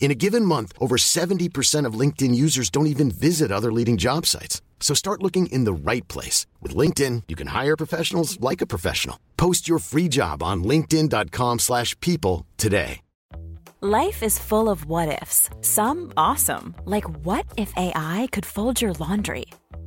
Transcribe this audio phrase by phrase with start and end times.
[0.00, 4.26] In a given month, over 70% of LinkedIn users don't even visit other leading job
[4.26, 4.60] sites.
[4.78, 6.46] So start looking in the right place.
[6.60, 9.18] With LinkedIn, you can hire professionals like a professional.
[9.38, 13.00] Post your free job on linkedin.com slash people today.
[13.80, 15.50] Life is full of what-ifs.
[15.60, 19.44] Some awesome, like what if AI could fold your laundry?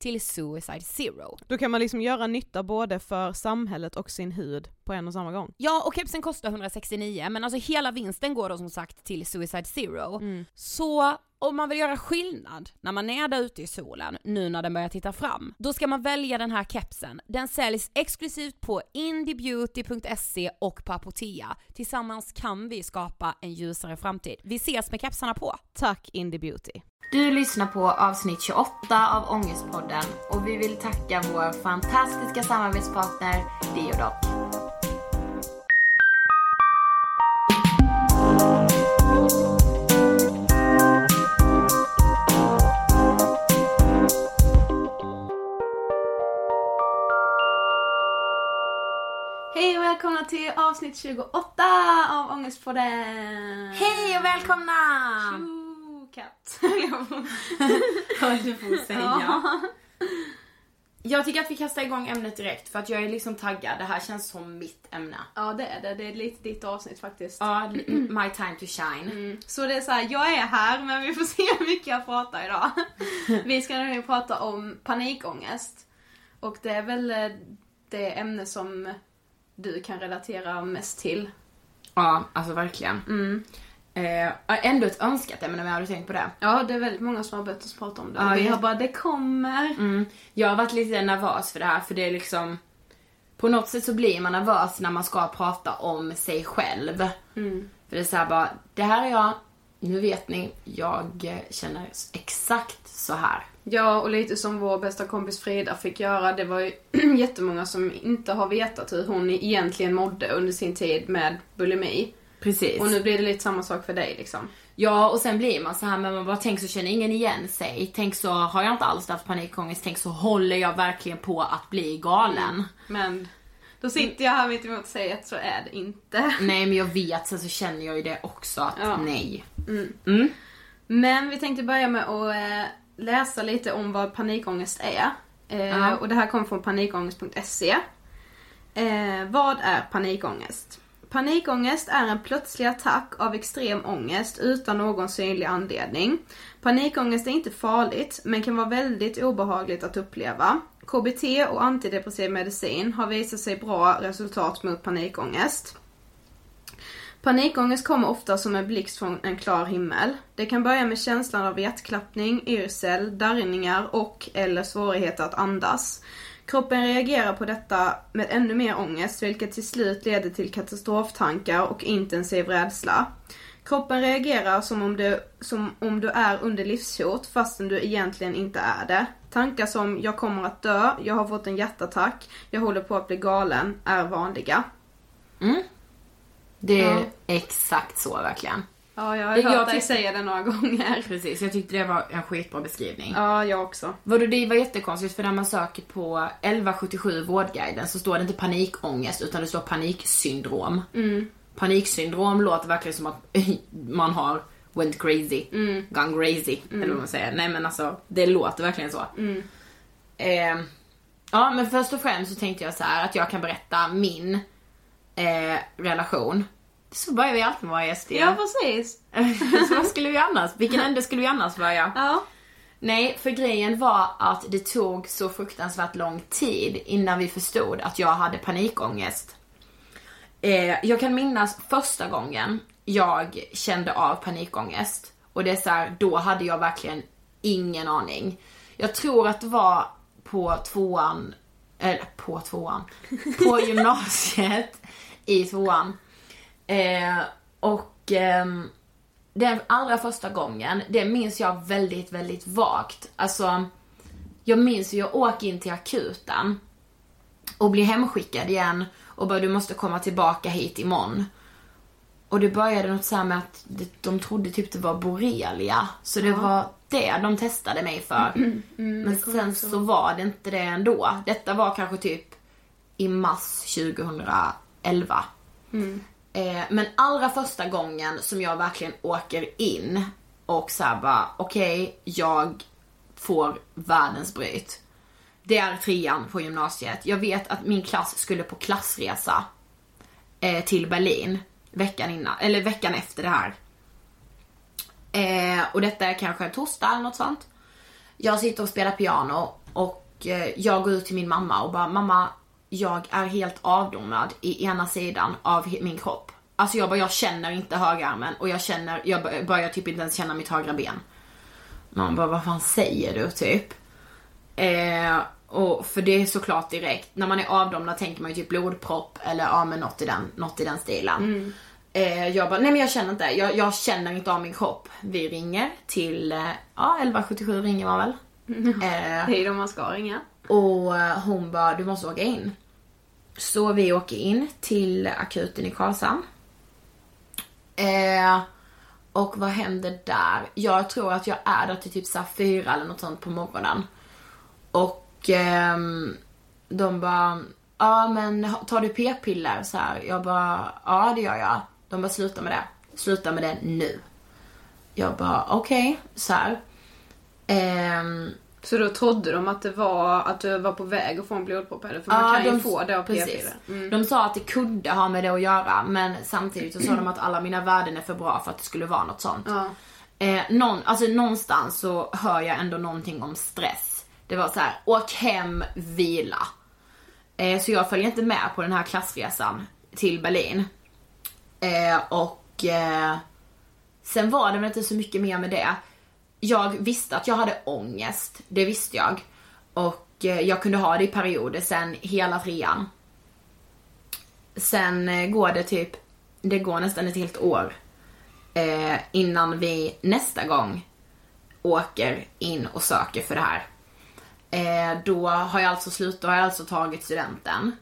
[0.00, 1.36] till Suicide Zero.
[1.46, 5.12] Då kan man liksom göra nytta både för samhället och sin hud på en och
[5.12, 5.54] samma gång.
[5.56, 9.64] Ja, och kepsen kostar 169 men alltså hela vinsten går då som sagt till Suicide
[9.64, 10.16] Zero.
[10.16, 10.44] Mm.
[10.54, 14.62] Så om man vill göra skillnad när man är där ute i solen, nu när
[14.62, 17.20] den börjar titta fram, då ska man välja den här kepsen.
[17.26, 21.56] Den säljs exklusivt på indiebeauty.se och på Apotea.
[21.74, 24.36] Tillsammans kan vi skapa en ljusare framtid.
[24.44, 25.56] Vi ses med kepsarna på!
[25.72, 26.80] Tack Indie Beauty.
[27.12, 34.49] Du lyssnar på avsnitt 28 av Ångestpodden och vi vill tacka vår fantastiska samarbetspartner Deodoc.
[50.00, 51.62] Välkomna till avsnitt 28
[52.10, 53.68] av Ångestpodden!
[53.72, 54.72] Hej och välkomna!
[55.30, 56.60] Tjo, katt.
[58.20, 59.00] Vad du får säga.
[59.00, 59.60] Ja.
[61.02, 63.78] Jag tycker att vi kastar igång ämnet direkt för att jag är liksom taggad.
[63.78, 65.16] Det här känns som mitt ämne.
[65.34, 67.40] ja det är det, det är lite ditt avsnitt faktiskt.
[67.40, 69.10] Ja, my time to shine.
[69.10, 69.38] Mm.
[69.46, 72.04] Så det är så här, jag är här men vi får se hur mycket jag
[72.04, 72.70] pratar idag.
[73.44, 75.86] vi ska nu prata om panikångest.
[76.40, 77.30] Och det är väl eh,
[77.88, 78.92] det ämne som
[79.62, 81.30] du kan relatera mest till.
[81.94, 83.00] Ja, alltså verkligen.
[83.08, 83.44] Mm.
[83.94, 84.32] Eh,
[84.66, 86.30] ändå ett önskat ämne, men har du tänkt på det?
[86.40, 88.18] Ja, det är väldigt många som har bett oss prata om det.
[88.22, 89.64] Ja, vi jag- har bara, det kommer.
[89.70, 90.06] Mm.
[90.34, 92.58] Jag har varit lite nervös för det här för det är liksom
[93.36, 97.08] På något sätt så blir man nervös när man ska prata om sig själv.
[97.36, 97.70] Mm.
[97.88, 99.32] För det är såhär bara, det här är jag,
[99.80, 103.46] nu vet ni, jag känner exakt så här.
[103.64, 106.32] Ja, och lite som vår bästa kompis Frida fick göra.
[106.32, 106.72] Det var ju
[107.18, 112.14] jättemånga som inte har vetat hur hon egentligen mådde under sin tid med bulimi.
[112.40, 112.80] Precis.
[112.80, 114.48] Och nu blir det lite samma sak för dig liksom.
[114.76, 117.48] Ja, och sen blir man så här, men man bara tänk så känner ingen igen
[117.48, 117.92] sig.
[117.94, 119.84] Tänk så har jag inte alls haft panikångest.
[119.84, 122.64] Tänk så håller jag verkligen på att bli galen.
[122.86, 123.28] Men
[123.80, 126.34] då sitter jag här mitt emot och säger att så är det inte.
[126.40, 128.96] Nej men jag vet, sen så känner jag ju det också att Ja.
[128.96, 129.44] nej.
[130.86, 135.10] Men vi tänkte börja med att eh, läsa lite om vad panikångest är.
[135.48, 135.96] Eh, Ja.
[135.96, 137.76] Och det här kommer från panikångest.se.
[138.74, 140.80] Eh, vad är panikångest?
[141.10, 146.18] Panikångest är en plötslig attack av extrem ångest utan någon synlig anledning.
[146.62, 150.60] Panikångest är inte farligt, men kan vara väldigt obehagligt att uppleva.
[150.86, 155.76] KBT och antidepressiv medicin har visat sig bra resultat mot panikångest.
[157.22, 160.16] Panikångest kommer ofta som en blixt från en klar himmel.
[160.34, 166.02] Det kan börja med känslan av hjärtklappning, yrsel, darrningar och eller svårigheter att andas.
[166.46, 171.84] Kroppen reagerar på detta med ännu mer ångest vilket till slut leder till katastroftankar och
[171.84, 173.06] intensiv rädsla.
[173.64, 178.60] Kroppen reagerar som om, du, som om du är under livshot fastän du egentligen inte
[178.60, 179.06] är det.
[179.30, 183.06] Tankar som “jag kommer att dö”, “jag har fått en hjärtattack”, “jag håller på att
[183.06, 184.64] bli galen” är vanliga.
[185.40, 185.62] Mm.
[186.60, 187.02] Det är Ja.
[187.26, 188.62] exakt så verkligen.
[188.94, 191.04] Ja, jag har Det- hört jag dig säga det några gånger.
[191.08, 193.12] Precis, jag tyckte det var en skitbra beskrivning.
[193.16, 193.94] Ja, jag också.
[194.02, 198.32] Vadå, det var jättekonstigt för när man söker på 1177 Vårdguiden så står det inte
[198.34, 200.82] panikångest utan det står paniksyndrom.
[201.56, 203.16] Paniksyndrom låter verkligen som att
[203.88, 204.42] man har
[204.72, 205.44] went crazy,
[205.90, 207.32] gone crazy eller vad man säger.
[207.36, 209.02] Nej men alltså det låter verkligen så.
[210.16, 210.56] Eh,
[211.32, 214.38] ja men först och främst så tänkte jag så här att jag kan berätta min
[215.26, 216.44] eh, relation.
[216.92, 218.14] Så börjar vi alltid med våra gäster.
[218.14, 218.98] Ja, precis.
[219.68, 221.92] så vad skulle vi annars, vilken ände skulle vi annars börja?
[221.94, 222.22] Ja.
[222.78, 227.98] Nej, för grejen var att det tog så fruktansvärt lång tid innan vi förstod att
[227.98, 229.36] jag hade panikångest.
[230.40, 235.12] Eh, jag kan minnas första gången jag kände av panikångest.
[235.32, 237.02] Och det är så här, då hade jag verkligen
[237.40, 238.40] ingen aning.
[238.76, 239.86] Jag tror att det var
[240.24, 241.34] på tvåan,
[241.78, 242.84] eller på tvåan,
[243.38, 244.79] på gymnasiet
[245.30, 245.98] i tvåan.
[246.66, 247.18] Eh,
[247.60, 248.68] och ehm,
[249.34, 253.10] den allra första gången, det minns jag väldigt, väldigt vagt.
[253.16, 253.64] Alltså,
[254.44, 256.60] jag minns hur jag åker in till akuten
[257.58, 261.24] och blir hemskickad igen och bara du måste komma tillbaka hit imorgon.
[262.28, 263.66] Och det började något så med att
[264.00, 265.88] de trodde typ det var borrelia.
[266.02, 268.32] Så det var det de testade mig för.
[268.76, 271.10] Men sen så var det inte det ändå.
[271.26, 272.34] Detta var kanske typ
[272.96, 273.62] i mars
[274.82, 275.24] 2011.
[276.32, 280.04] Eh, men allra första gången som jag verkligen åker in
[280.46, 282.64] och så här bara, okej, jag
[283.16, 284.80] får världens bryt.
[285.42, 287.06] Det är trean på gymnasiet.
[287.06, 289.44] Jag vet att min klass skulle på klassresa
[290.40, 291.38] eh, till Berlin
[291.70, 293.54] veckan innan, eller veckan efter det här.
[295.12, 297.48] Eh, och detta är kanske en torsdag eller något sånt.
[298.16, 300.06] Jag sitter och spelar piano och
[300.56, 302.28] jag går ut till min mamma och bara mamma,
[302.70, 306.32] jag är helt avdomnad i ena sidan av min kropp.
[306.56, 310.00] Alltså jag bara, jag känner inte högerarmen och jag känner, jag bör- börjar typ inte
[310.00, 311.00] ens känna mitt högra ben.
[311.90, 313.74] Mamma bara, vad fan säger du typ?
[314.56, 318.48] Eh, och för det är såklart direkt, när man är avdomnad tänker man ju typ
[318.48, 321.52] blodpropp eller ja men något i den, något i den stilen.
[321.92, 324.88] Eh, jag bara, nej men jag känner inte, jag, jag känner inte av min kropp.
[325.00, 326.38] Vi ringer till, eh,
[326.76, 328.12] ja 1177 ringer man väl.
[328.82, 330.20] Eh, Det är de man ska ringa.
[330.48, 332.56] och eh, hon bara, du måste åka in.
[333.40, 336.22] Så vi åker in till akuten i Karlshamn.
[337.76, 338.40] Eh,
[339.12, 340.50] och vad händer där?
[340.54, 343.86] Jag tror att jag är där till typ så fyra eller något sånt på morgonen.
[344.70, 345.76] Och eh,
[346.68, 347.42] de bara,
[347.78, 350.02] ja men tar du p-piller så här?
[350.02, 351.60] Jag bara, ja det gör jag.
[351.88, 352.64] De bara, sluta med det.
[352.98, 354.00] Sluta med det nu.
[354.94, 356.60] Jag bara, okej, så här.
[357.46, 358.32] Eh,
[358.62, 361.44] så då trodde de att det var att du var på väg att få en
[361.44, 361.82] blodpropp?
[361.82, 363.46] För man Ja, kan ju de- få det av precis.
[363.68, 363.90] Mm.
[363.90, 367.06] De sa att det kunde ha med det att göra men samtidigt så sa de
[367.06, 369.46] att alla mina värden är för bra för att det skulle vara något sånt.
[369.48, 369.66] Ja.
[370.26, 374.04] Eh, någon, alltså någonstans så hör jag ändå någonting om stress.
[374.26, 376.46] Det var så här: åk hem, vila.
[377.36, 380.64] Eh, så jag följer inte med på den här klassresan till Berlin.
[381.60, 383.16] Eh, och eh,
[384.02, 385.68] sen var det väl inte så mycket mer med det.
[386.40, 389.24] Jag visste att jag hade ångest, det visste jag.
[389.74, 392.90] Och eh, jag kunde ha det i perioder sen hela trean.
[394.56, 395.96] Sen eh, går det typ,
[396.42, 397.72] det går nästan ett helt år
[398.54, 400.86] eh, innan vi nästa gång
[401.62, 403.66] åker in och söker för det här.
[404.50, 407.76] Eh, då har jag alltså slut, då har jag alltså tagit studenten.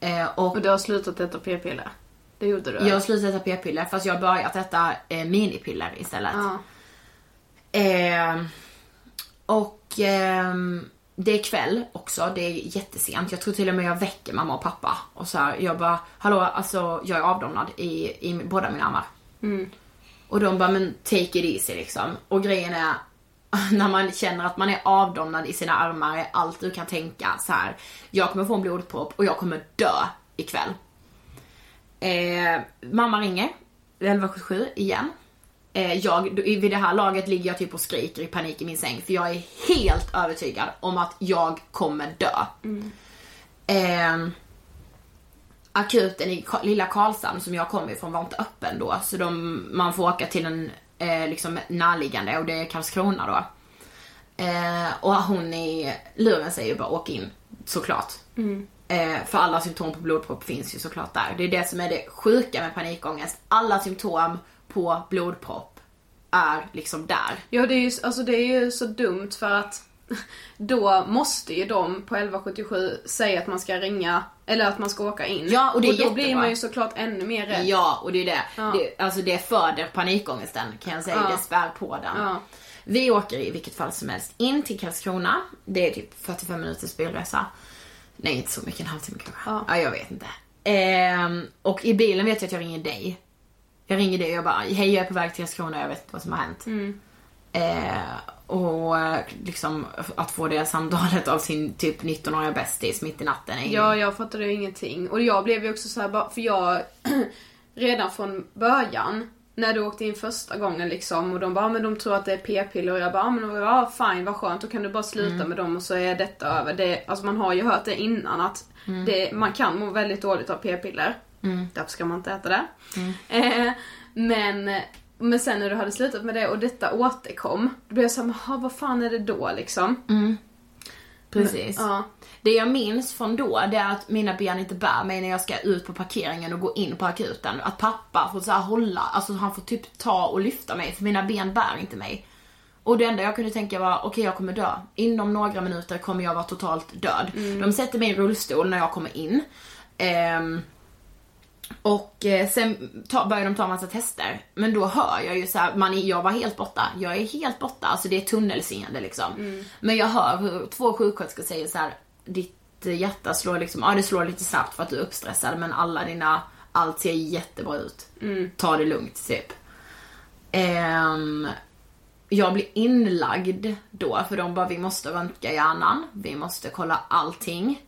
[0.00, 1.88] Eh, och Och du har slutat äta p-piller?
[2.38, 2.88] Det gjorde du?
[2.88, 6.32] Jag har slutat äta p-piller fast jag har börjat äta eh, minipiller istället.
[6.34, 6.58] Ja.
[7.72, 8.42] Eh,
[9.46, 13.32] och ehm, det är kväll också, det är jättesent.
[13.32, 14.98] Jag tror till och med jag väcker mamma och pappa.
[15.14, 19.04] Och så här, jag bara, hallå alltså jag är avdomnad i, i båda mina armar.
[20.28, 22.16] Och de bara, men take it easy liksom.
[22.28, 22.94] Och grejen är,
[23.72, 27.38] när man känner att man är avdomnad i sina armar är allt du kan tänka
[27.40, 27.76] så här.
[28.10, 29.92] jag kommer få en blodpropp och jag kommer dö
[30.36, 30.70] ikväll.
[32.00, 32.60] Eh,
[32.92, 35.10] mamma ringer, 1177 igen.
[35.72, 38.76] Eh, jag, vid det här laget ligger jag typ och skriker i panik i min
[38.76, 42.46] säng för jag är helt övertygad om att jag kommer dö.
[43.66, 44.28] Eh,
[45.72, 49.92] akuten i lilla Karlshamn som jag kommer ifrån var inte öppen då så de, man
[49.92, 53.44] får åka till en eh, liksom närliggande och det är Karlskrona då.
[54.44, 57.30] Eh, och hon i luren säger ju bara åk in,
[57.64, 58.12] såklart.
[58.88, 61.34] Eh, för alla symptom på blodpropp finns ju såklart där.
[61.38, 63.40] Det är det som är det sjuka med panikångest.
[63.48, 65.80] Alla symptom på blodpropp
[66.30, 67.44] är liksom där.
[67.50, 69.84] Ja det är ju, alltså det är ju så dumt för att
[70.56, 75.04] då måste ju de på 1177 säga att man ska ringa, eller att man ska
[75.04, 75.48] åka in.
[75.48, 76.40] Ja, och det är då blir jättebra.
[76.40, 77.66] man ju såklart ännu mer rädd.
[77.66, 78.42] Ja, och det är det.
[78.56, 78.72] Ja.
[78.74, 81.20] det alltså det föder panikångesten kan jag säga.
[81.24, 81.30] Ja.
[81.30, 82.22] Det spär på den.
[82.24, 82.42] Ja.
[82.84, 85.36] Vi åker i vilket fall som helst in till Karlskrona.
[85.64, 87.46] Det är typ 45 minuters bilresa.
[88.16, 89.50] Nej, inte så mycket, en halvtimme kanske.
[89.50, 89.64] Ja.
[89.68, 90.26] Ja, jag vet inte.
[90.64, 93.20] Ehm, och i bilen vet jag att jag ringer dig.
[93.90, 95.98] Jag ringer dig och jag bara, hej jag är på väg till Karlskrona, jag vet
[95.98, 96.66] inte vad som har hänt.
[96.66, 97.00] Mm.
[97.52, 97.98] Eh,
[98.46, 98.96] och
[99.44, 103.96] liksom att få det samtalet av sin typ 19-åriga bästis mitt i natten är Ja,
[103.96, 105.08] jag fattade ju ingenting.
[105.10, 106.80] Och jag blev ju också så här, för jag
[107.74, 111.82] redan från början när du åkte in första gången liksom och de bara, "Ah, men
[111.82, 114.60] de tror att det är p-piller och jag bara, "Ah, men ja fine vad skönt,
[114.60, 116.74] då kan du bara sluta med dem och så är detta över.
[116.74, 118.64] Det, alltså man har ju hört det innan att
[119.06, 121.16] det, man kan må väldigt dåligt av p-piller.
[121.74, 122.66] Därför ska man inte äta det.
[123.28, 123.72] Eh,
[124.14, 124.80] men,
[125.18, 128.34] men sen när du hade slutat med det och detta återkom, då blev jag såhär,
[128.46, 130.02] "Jaha, vad fan är det då liksom?
[131.30, 131.76] Precis.
[131.78, 132.02] Ja.
[132.42, 135.40] Det jag minns från då, det är att mina ben inte bär mig när jag
[135.40, 137.60] ska ut på parkeringen och gå in på akuten.
[137.62, 141.04] Att pappa får så här hålla, alltså han får typ ta och lyfta mig för
[141.04, 142.26] mina ben bär inte mig.
[142.82, 144.70] Och det enda jag kunde tänka var, okej jag kommer dö.
[144.94, 147.30] Inom några minuter kommer jag vara totalt död.
[147.60, 149.44] De sätter mig i rullstol när jag kommer in.
[149.98, 150.60] Ehm,
[151.82, 154.46] och eh, sen ta, börjar de ta massa tester.
[154.54, 156.82] Men då hör jag ju så här, man är, jag var helt borta.
[156.98, 159.32] Jag är helt borta, alltså det är tunnelseende liksom.
[159.80, 161.94] Men jag hör hur två sjuksköterskor säger så här,
[162.24, 165.72] ditt hjärta slår liksom, ja det slår lite snabbt för att du är uppstressad men
[165.72, 168.06] alla dina, allt ser jättebra ut.
[168.56, 169.52] Ta det lugnt typ.
[170.52, 171.48] Ehm,
[172.28, 177.82] jag blir inlagd då för de bara vi måste röntga hjärnan, vi måste kolla allting.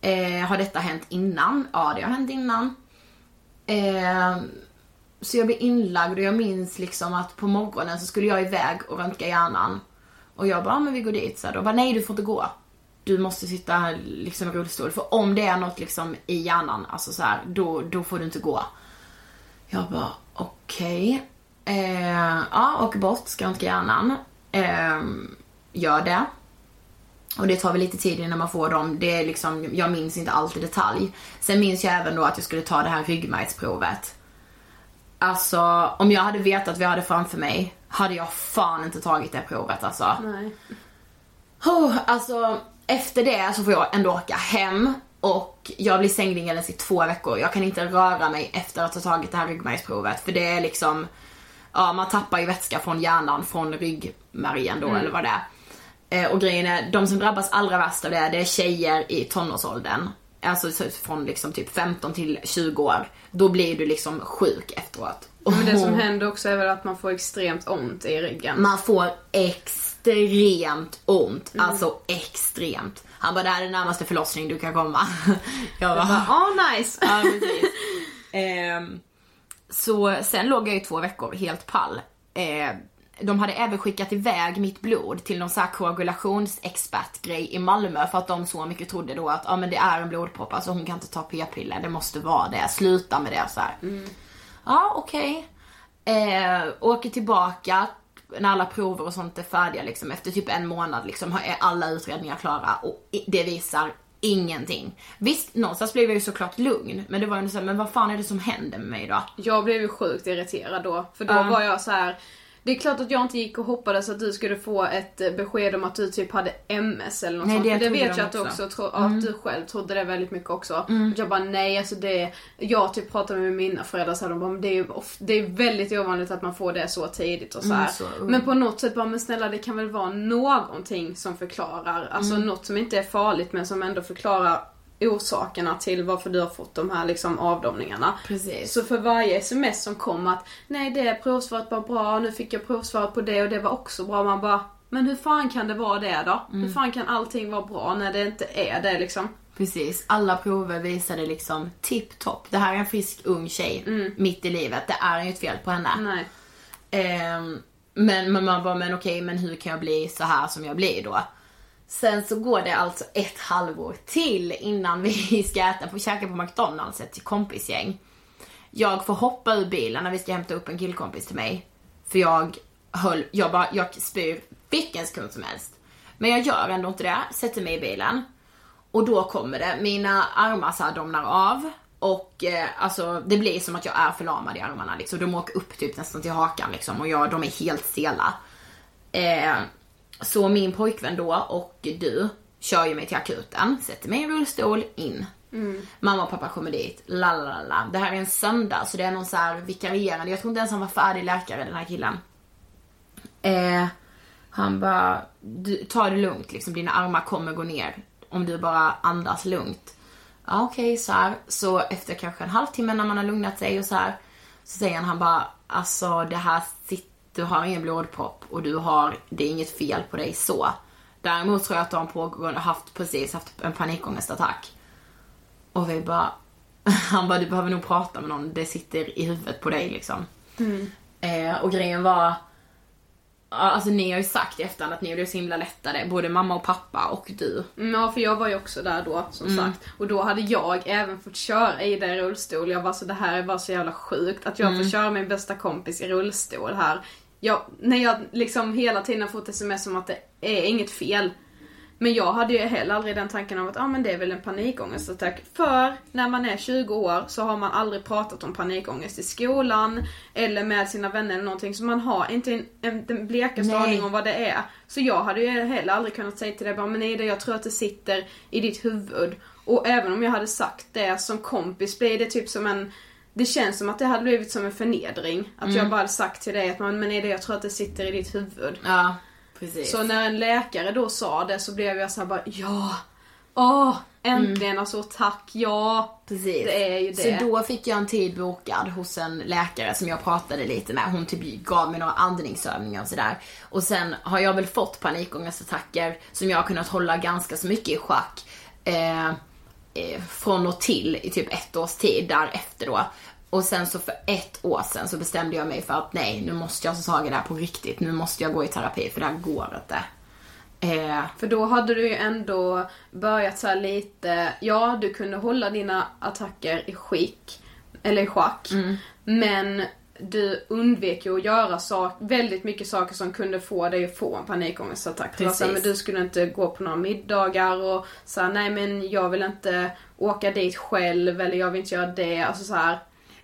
[0.00, 1.68] Eh, har detta hänt innan?
[1.72, 2.74] Ja, det har hänt innan.
[3.66, 4.36] Eh,
[5.20, 8.80] så jag blev inlagd och jag minns liksom att på morgonen så skulle jag iväg
[8.88, 9.80] och röntga hjärnan.
[10.36, 11.38] Och jag bara, ja, men vi går dit.
[11.38, 12.46] Så här, de bara, nej du får inte gå.
[13.04, 14.90] Du måste sitta liksom i rullstol.
[14.90, 18.24] För om det är något liksom i hjärnan, alltså så här, då, då får du
[18.24, 18.64] inte gå.
[19.66, 21.28] Jag bara, okej.
[21.64, 24.16] Eh, ja, åker bort, ska röntga hjärnan.
[24.52, 25.02] Eh,
[25.72, 26.26] gör det.
[27.38, 28.98] Och det tar väl lite tid innan man får dem.
[28.98, 31.12] Det är liksom, jag minns inte allt i detalj.
[31.40, 34.14] Sen minns jag även då att jag skulle ta det här ryggmärgsprovet.
[35.18, 35.60] Alltså,
[35.98, 39.42] om jag hade vetat vad jag hade framför mig hade jag fan inte tagit det
[39.48, 40.16] provet alltså.
[40.22, 40.50] Nej.
[41.64, 46.72] Oh, alltså, efter det så får jag ändå åka hem och jag blir sängliggandes i
[46.72, 47.38] två veckor.
[47.38, 50.60] Jag kan inte röra mig efter att ha tagit det här ryggmärgsprovet för det är
[50.60, 51.06] liksom,
[51.72, 55.42] ja man tappar ju vätska från hjärnan, från ryggmärgen då eller vad det är.
[56.14, 59.24] Eh, och grejen är, de som drabbas allra värst av det, det är tjejer i
[59.24, 60.08] tonårsåldern.
[60.42, 63.08] Alltså så från liksom typ 15 till 20 år.
[63.30, 65.28] Då blir du liksom sjuk efteråt.
[65.44, 68.62] Men det som Och- händer också är väl att man får extremt ont i ryggen.
[68.62, 71.54] man får extremt ont.
[71.54, 71.70] Mm.
[71.70, 73.04] Alltså extremt.
[73.10, 75.00] Han bara, det här är den närmaste förlossning du kan komma.
[75.80, 76.98] Jag bara, Bara, oh nice!
[77.06, 77.70] ja precis.
[78.32, 79.00] Ehm,
[79.70, 82.00] så sen låg jag i två veckor helt pall.
[82.34, 82.76] Ehm,
[83.20, 88.18] de hade även skickat iväg mitt blod till någon sån här koagulationsexpertgrej i Malmö för
[88.18, 90.84] att de så mycket trodde då att ja men det är en blodpropp, alltså hon
[90.84, 93.76] kan inte ta p-piller, det måste vara det, sluta med det så här.
[94.64, 95.48] Ja okej.
[96.04, 97.86] Eh, åker tillbaka
[98.38, 101.90] när alla prover och sånt är färdiga liksom efter typ en månad liksom är alla
[101.90, 104.98] utredningar klara och det visar ingenting.
[105.18, 107.90] Visst, någonstans blev jag ju såklart lugn men det var ju så här, men vad
[107.90, 109.22] fan är det som händer med mig då?
[109.36, 111.06] Jag blev ju sjukt irriterad då.
[111.14, 111.42] För då Ja.
[111.42, 112.18] var jag så här.
[112.66, 115.30] Det är klart att jag inte gick och hoppades att du skulle få ett eh,
[115.30, 117.68] besked om att du typ hade MS eller något Nej, sånt.
[117.68, 118.62] det det vet jag att du också.
[118.62, 118.66] Mm.
[118.66, 120.86] också tro, att du själv trodde det väldigt mycket också.
[121.16, 124.52] Jag bara nej, alltså det, jag typ pratade med mina föräldrar så här, de bara,
[124.52, 124.86] det är
[125.18, 127.72] det är väldigt ovanligt att man får det så tidigt och så.
[127.72, 128.04] Mm, så.
[128.20, 132.34] Men på något sätt bara, men snälla det kan väl vara någonting som förklarar, alltså
[132.34, 132.46] Mm.
[132.46, 134.60] något som inte är farligt men som ändå förklarar
[135.00, 138.14] orsakerna till varför du har fått de här liksom avdomningarna.
[138.26, 138.72] Precis.
[138.72, 142.66] Så för varje sms som kom att nej det provsvaret var bra, nu fick jag
[142.66, 144.24] provsvaret på det och det var också bra.
[144.24, 146.46] Man bara, men hur fan kan det vara det då?
[146.52, 146.62] Mm.
[146.62, 149.28] Hur fan kan allting vara bra när det inte är det liksom?
[149.56, 152.46] Precis, alla prover visade liksom tipptopp.
[152.50, 153.84] Det här är en frisk ung tjej
[154.16, 154.82] mitt i livet.
[154.86, 156.24] Det är inget fel på henne.
[156.90, 157.62] Ehm,
[157.94, 160.76] men, men man bara, men okej, men hur kan jag bli så här som jag
[160.76, 161.18] blir då?
[161.86, 166.36] Sen så går det alltså ett halvår till innan vi ska äta på käka på
[166.36, 167.98] McDonalds, ett kompisgäng.
[168.70, 171.66] Jag får hoppa ur bilen när vi ska hämta upp en killkompis till mig.
[172.06, 172.58] För jag
[172.92, 175.74] höll, jag bara, jag spyr vilken sekund som helst.
[176.18, 178.22] Men jag gör ändå inte det, sätter mig i bilen.
[178.90, 181.70] Och då kommer det, mina armar så här domnar av.
[181.98, 185.18] Och eh, alltså det blir som att jag är förlamad i armarna liksom.
[185.18, 188.34] De åker upp typ nästan till hakan liksom och jag, de är helt stela.
[189.12, 189.54] Eh,
[190.20, 192.28] så min pojkvän då och du
[192.60, 195.26] kör ju mig till akuten, sätter mig i en rullstol, in.
[196.00, 197.88] Mamma och pappa kommer dit, la la la.
[197.92, 200.58] Det här är en söndag så det är någon så här vikarierande, jag tror inte
[200.58, 202.18] ens han var färdig läkare den här killen.
[203.42, 203.86] Eh,
[204.50, 207.96] han bara, du, ta det lugnt liksom, dina armar kommer gå ner.
[208.28, 209.96] Om du bara andas lugnt.
[210.46, 211.34] Ja okej, så här.
[211.48, 214.16] Så efter kanske en halvtimme när man har lugnat sig och så här.
[214.64, 218.76] Så säger han, han bara, alltså det här sitter, du har ingen blodpropp och du
[218.76, 220.68] har, det är inget fel på dig så.
[221.20, 224.72] Däremot tror jag att du har en pågående, haft precis haft en panikångestattack.
[225.72, 226.32] Och vi bara,
[227.10, 230.26] han bara du behöver nog prata med någon, det sitter i huvudet på dig liksom.
[231.20, 232.32] Eh, och grejen var,
[233.48, 236.54] alltså ni har ju sagt i efterhand att ni blev så himla lättade, både mamma
[236.54, 237.64] och pappa och du.
[237.78, 239.64] Mm, Ja för jag var ju också där då som Mm.
[239.64, 239.86] sagt.
[239.98, 242.70] Och då hade jag även fått köra i den rullstol.
[242.70, 244.82] Jag var så det här är bara så jävla sjukt att jag Mm.
[244.84, 247.00] får köra min bästa kompis i rullstol här.
[247.44, 251.30] Jag, när jag liksom hela tiden fått sms om att det är inget fel.
[251.98, 254.32] Men jag hade ju heller aldrig den tanken av att ah, men det är väl
[254.32, 255.42] en panikångestattack.
[255.52, 260.02] För när man är 20 år så har man aldrig pratat om panikångest i skolan
[260.34, 261.74] eller med sina vänner eller någonting.
[261.74, 264.62] Så man har inte en, en, den blekaste aning om vad det är.
[264.86, 267.54] Så jag hade ju heller aldrig kunnat säga till dig bara, men det jag tror
[267.54, 269.34] att det sitter i ditt huvud.
[269.64, 272.92] Och även om jag hade sagt det som kompis blir det typ som en
[273.34, 275.52] det känns som att det hade blivit som en förnedring.
[275.58, 277.70] Att jag bara hade sagt till dig att men nej det jag tror att det
[277.70, 278.78] sitter i ditt huvud.
[278.84, 279.16] Ja,
[279.58, 279.90] precis.
[279.90, 282.96] Så när en läkare då sa det så blev jag så här bara ja,
[283.54, 286.20] åh, äntligen alltså tack, ja.
[286.28, 286.64] Precis.
[286.64, 287.38] Det är ju det.
[287.38, 291.12] Så då fick jag en tid bokad hos en läkare som jag pratade lite med.
[291.12, 293.38] Hon typ gav mig några andningsövningar och sådär.
[293.62, 297.88] Och sen har jag väl fått panikångestattacker som jag har kunnat hålla ganska så mycket
[297.88, 298.44] i schack.
[298.84, 299.32] Eh,
[300.28, 303.00] från och till i typ ett års tid därefter då.
[303.50, 306.52] Och sen så för ett år sedan så bestämde jag mig för att nej, nu
[306.52, 308.00] måste jag ta tag i det här på riktigt.
[308.00, 310.04] Nu måste jag gå i terapi för det här går inte.
[310.80, 315.70] Eh, För då hade du ju ändå börjat så här lite, ja du kunde hålla
[315.70, 317.60] dina attacker i skick,
[318.02, 318.68] eller i schack.
[319.24, 319.82] Men
[320.30, 324.36] du undvek ju att göra sak, väldigt mycket saker som kunde få dig att få
[324.36, 325.36] en panikångestattack.
[325.36, 325.66] Precis.
[325.72, 329.90] men du skulle inte gå på några middagar och så nej men jag vill inte
[330.16, 332.42] åka dit själv eller jag vill inte göra det.
[332.42, 332.98] Alltså så här.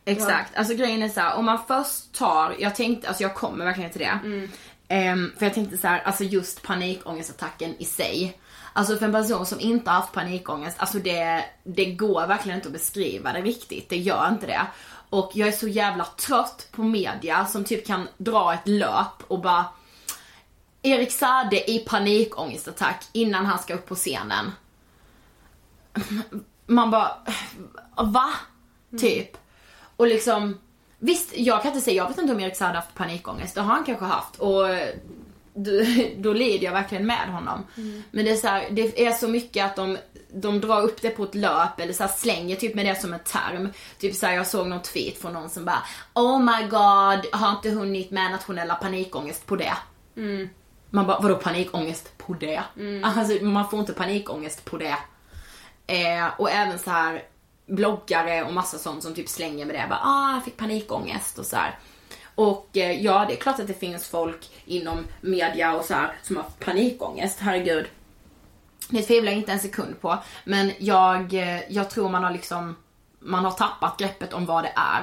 [0.04, 3.64] Exakt, alltså grejen är så här, om man först tar, jag tänkte, alltså jag kommer
[3.64, 4.18] verkligen till det.
[4.88, 8.38] Ehm, för jag tänkte så här, alltså just panikångestattacken i sig.
[8.72, 12.68] Alltså för en person som inte har haft panikångest, alltså det, det går verkligen inte
[12.68, 13.88] att beskriva det riktigt.
[13.88, 14.66] Det gör inte det.
[15.10, 19.40] Och jag är så jävla trött på media som typ kan dra ett löp och
[19.40, 19.64] bara
[20.82, 24.52] Erik Sade i panikångestattack innan han ska upp på scenen.
[26.66, 27.16] Man bara,
[27.96, 28.30] va?
[28.98, 29.36] Typ.
[29.96, 30.58] Och liksom,
[30.98, 33.74] visst jag kan inte säga, jag vet inte om Erik Saade haft panikångest, det har
[33.74, 34.36] han kanske haft.
[34.36, 34.68] Och
[35.64, 35.70] då,
[36.16, 37.66] då lider jag verkligen med honom.
[38.10, 39.98] Men det är så här, det är så mycket att de,
[40.32, 43.12] de drar upp det på ett löp eller så här slänger typ med det som
[43.12, 43.68] en term.
[43.98, 45.82] Typ så här, jag såg någon tweet från någon som bara
[46.14, 49.76] Oh my god, har inte hunnit med nationella panikångest på det.
[50.90, 52.62] Man bara, vadå panikångest på det?
[53.04, 54.96] Alltså man får inte panikångest på det.
[55.86, 57.22] Eh, och även så här
[57.66, 59.86] bloggare och massa sånt som typ slänger med det.
[59.88, 61.78] Bara, ah, jag fick panikångest och så här.
[62.40, 66.12] Och eh, ja, det är klart att det finns folk inom media och så här
[66.22, 67.86] som har panikångest, herregud.
[68.88, 70.18] Det tvivlar jag inte en sekund på.
[70.44, 72.76] Men jag, eh, jag tror man har liksom
[73.22, 75.02] man har tappat greppet om vad det är.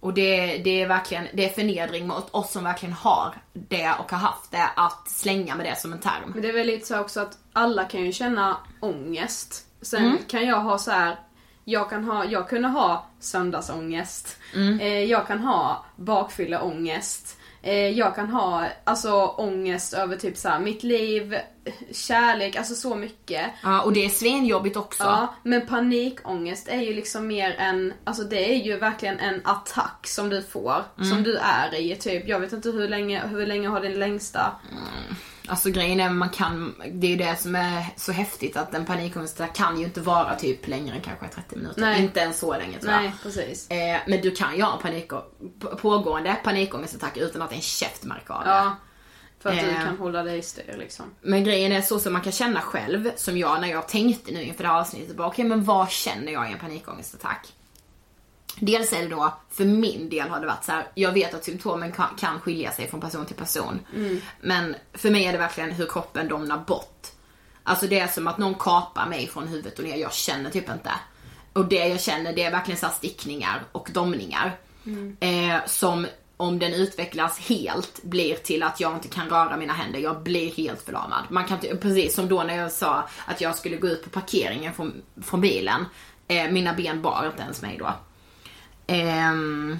[0.00, 4.10] Och det, det är verkligen, det är förnedring mot oss som verkligen har det och
[4.10, 6.30] har haft det, att slänga med det som en term.
[6.32, 9.66] Men det är väl lite så också att alla kan ju känna ångest.
[9.82, 10.18] Sen Mm.
[10.28, 11.16] kan jag ha så här.
[11.68, 14.36] Jag kan ha, jag kunde ha söndagsångest.
[14.54, 14.80] Mm.
[14.80, 17.36] Eh, jag kan ha bakfylleångest.
[17.62, 21.36] Eh, jag kan ha alltså ångest över typ så här, mitt liv,
[21.92, 23.46] kärlek, alltså så mycket.
[23.62, 25.02] Ja, och det är svinjobbigt också.
[25.02, 30.06] Ja, men panikångest är ju liksom mer en, alltså det är ju verkligen en attack
[30.06, 31.10] som du får, Mm.
[31.10, 34.52] som du är i typ, jag vet inte hur länge, hur länge har din längsta?
[35.48, 38.86] Alltså grejen är man kan, det är ju det som är så häftigt att en
[38.86, 41.80] panikångestattack kan ju inte vara typ längre än kanske 30 minuter.
[41.80, 42.02] Nej.
[42.02, 43.02] Inte ens så länge tror jag.
[43.02, 43.70] Nej, precis.
[43.70, 45.10] Eh, men du kan ju ha en panik,
[45.82, 48.50] pågående panikångestattack utan att en käft märker av det.
[48.50, 48.76] Ja.
[49.40, 49.84] För att du Eh.
[49.84, 51.04] kan hålla dig i styr liksom.
[51.22, 54.42] Men grejen är så som man kan känna själv, som jag när jag tänkte nu
[54.42, 57.52] inför det här avsnittet, bara okej men vad känner jag i en panikångestattack?
[58.60, 61.44] Dels är det då, för min del har det varit så här, jag vet att
[61.44, 63.80] symptomen kan, kan skilja sig från person till person.
[64.40, 67.06] Men för mig är det verkligen hur kroppen domnar bort.
[67.62, 70.70] Alltså det är som att någon kapar mig från huvudet och ner, jag känner typ
[70.70, 70.90] inte.
[71.52, 74.56] Och det jag känner det är verkligen så stickningar och domningar.
[75.20, 79.98] Eh, som om den utvecklas helt blir till att jag inte kan röra mina händer,
[79.98, 81.24] jag blir helt förlamad.
[81.28, 84.10] Man kan inte- precis som då när jag sa att jag skulle gå ut på
[84.10, 85.84] parkeringen från, från bilen.
[86.28, 87.92] Eh, mina ben bar inte ens mig då.
[88.86, 89.78] Ehm,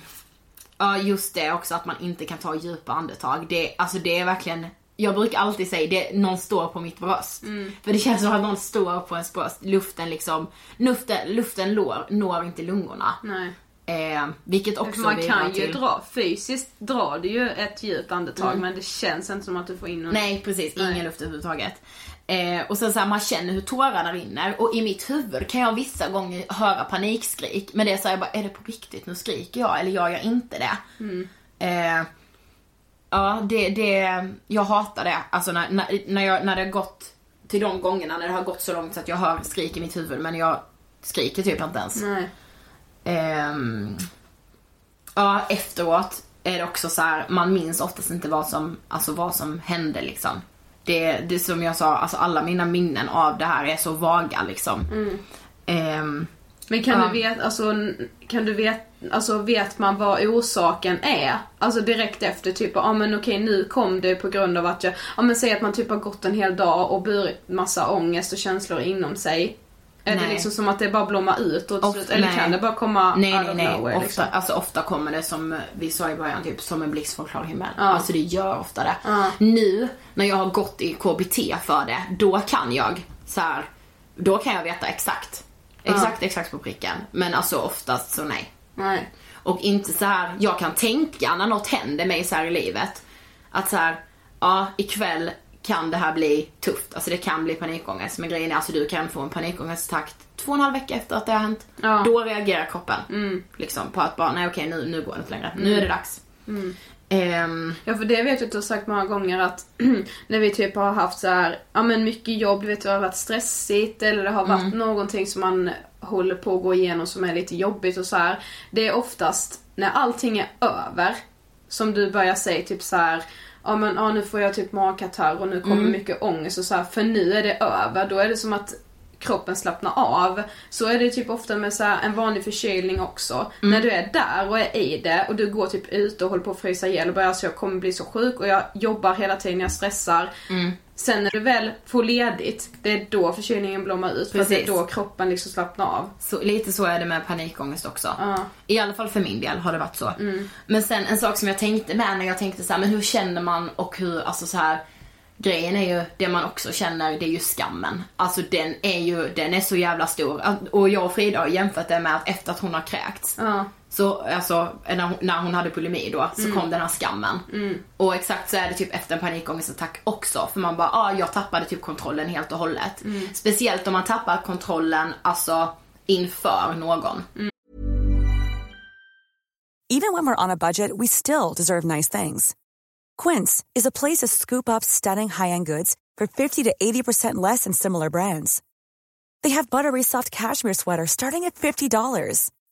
[0.78, 3.46] ja just det också att man inte kan ta djupa andetag.
[3.48, 4.66] Det, alltså det är verkligen,
[4.96, 7.44] jag brukar alltid säga det, någon står på mitt bröst.
[7.82, 9.64] För det känns som att någon står på ens bröst.
[9.64, 13.14] Luften liksom, luften, luften når, når inte lungorna.
[13.22, 13.52] Nej.
[13.88, 15.72] Eh, vilket också man kan ju till...
[15.72, 19.76] dra, fysiskt drar du ju ett djupt andetag men det känns inte som att du
[19.76, 20.14] får in någon...
[20.14, 21.02] Nej precis, ingen Nej.
[21.02, 21.74] luft överhuvudtaget.
[22.26, 25.60] Eh, och sen så här, man känner hur tårarna rinner och i mitt huvud kan
[25.60, 27.70] jag vissa gånger höra panikskrik.
[27.74, 29.06] Men det är så här, jag bara, är det på riktigt?
[29.06, 30.78] Nu skriker jag eller gör jag inte det?
[31.58, 32.02] Eh,
[33.10, 35.16] ja, det, det, jag hatar det.
[35.30, 37.12] Alltså när, när, när, jag, när det har gått
[37.48, 39.80] till de gångerna när det har gått så långt så att jag hör skrik i
[39.80, 40.60] mitt huvud men jag
[41.02, 42.02] skriker typ inte ens.
[43.04, 43.96] Ehm,
[45.14, 49.34] ja, efteråt är det också så här, man minns oftast inte vad som, alltså vad
[49.34, 50.40] som hände liksom.
[50.86, 54.42] Det, det som jag sa, alltså alla mina minnen av det här är så vaga
[54.48, 54.80] liksom.
[55.66, 56.26] Ehm,
[56.68, 57.06] Men kan Ja.
[57.06, 57.74] du veta, alltså,
[58.28, 58.80] kan du veta,
[59.12, 61.34] alltså vet man vad orsaken är?
[61.58, 64.94] Alltså direkt efter typ, ja men okej nu kom det på grund av att jag,
[65.16, 68.32] ja men säg att man typ har gått en hel dag och burit massa ångest
[68.32, 69.56] och känslor inom sig.
[70.06, 72.36] Är det liksom som att det bara blommar ut och Ofta- eller nej.
[72.36, 74.24] kan det bara komma nej out nej of nej, nowhere ofta, liksom?
[74.32, 77.44] alltså, ofta kommer det som vi sa i början, typ som en blixt från klar
[77.44, 77.68] himmel.
[77.76, 77.82] Ja.
[77.82, 78.96] Alltså det gör ofta det.
[79.04, 79.30] Ja.
[79.38, 83.64] Nu när jag har gått i KBT för det, då kan jag så här,
[84.16, 85.44] då kan jag veta exakt.
[85.82, 86.96] Exakt, exakt på pricken.
[87.10, 88.52] Men alltså oftast så nej.
[88.74, 89.10] Nej.
[89.32, 93.02] Och inte så här, jag kan tänka när något händer mig så i livet.
[93.50, 94.00] Att så här,
[94.40, 95.30] ja ikväll
[95.66, 96.94] kan det här bli tufft.
[96.94, 98.18] Alltså det kan bli panikångest.
[98.18, 101.16] Men grejen är alltså du kan få en panikångestattack två och en halv vecka efter
[101.16, 101.66] att det har hänt.
[101.82, 102.02] Ja.
[102.04, 103.42] Då reagerar kroppen.
[103.56, 105.52] Liksom på att bara, nej okej nu, nu går det inte längre.
[105.58, 106.20] Nu är det dags.
[107.08, 109.66] Ehm, Ja för det vet jag att du har sagt många gånger att
[110.26, 113.00] när vi typ har haft så här, ja men mycket jobb, du vet det har
[113.00, 117.24] varit stressigt eller det har varit någonting som man håller på att gå igenom som
[117.24, 118.38] är lite jobbigt och så här.
[118.70, 121.16] Det är oftast när allting är över
[121.68, 123.22] som du börjar säga typ så här.
[123.66, 126.74] Ja men ja, nu får jag typ magkatarr och nu kommer mycket ångest och så
[126.74, 128.08] här, för nu är det över.
[128.08, 128.74] Då är det som att
[129.18, 130.42] kroppen slappnar av.
[130.70, 133.52] Så är det typ ofta med så en vanlig förkylning också.
[133.62, 136.44] När du är där och är i det och du går typ ut och håller
[136.44, 139.14] på att frysa ihjäl och bara alltså jag kommer bli så sjuk och jag jobbar
[139.14, 140.30] hela tiden, jag stressar.
[140.96, 144.32] Sen när du väl får ledigt, det är då förkylningen blommar ut.
[144.32, 144.74] För att det är Precis.
[144.74, 146.10] då kroppen liksom slappnar av.
[146.20, 148.14] så, lite så är det med panikångest också.
[148.18, 148.36] Ja.
[148.66, 150.12] I alla fall för min del har det varit så.
[150.66, 153.02] Men sen en sak som jag tänkte med när jag tänkte så här, men hur
[153.02, 154.78] känner man och hur, alltså så här.
[155.38, 158.02] Grejen är ju, det man också känner, det är ju skammen.
[158.16, 160.42] Alltså den är ju, den är så jävla stor.
[160.70, 163.36] Och jag och Frida har jämfört det med att efter att hon har kräkts.
[163.38, 163.64] Ja.
[163.96, 167.38] Så alltså, när hon, när hon hade bulimi då, så kom den här skammen.
[167.96, 170.48] Och exakt så är det typ efter en panikångestattack också.
[170.52, 173.02] För man bara, ah, jag tappade typ kontrollen helt och hållet.
[173.34, 175.68] Speciellt om man tappar kontrollen, alltså
[176.06, 177.22] inför någon.
[179.88, 182.54] Even when we're on a budget, we still deserve nice things.
[183.22, 187.64] Quince is a place to scoop up stunning high-end goods for 50 to 80% less
[187.64, 188.62] than similar brands.
[189.42, 192.50] They have buttery soft cashmere sweaters starting at $50,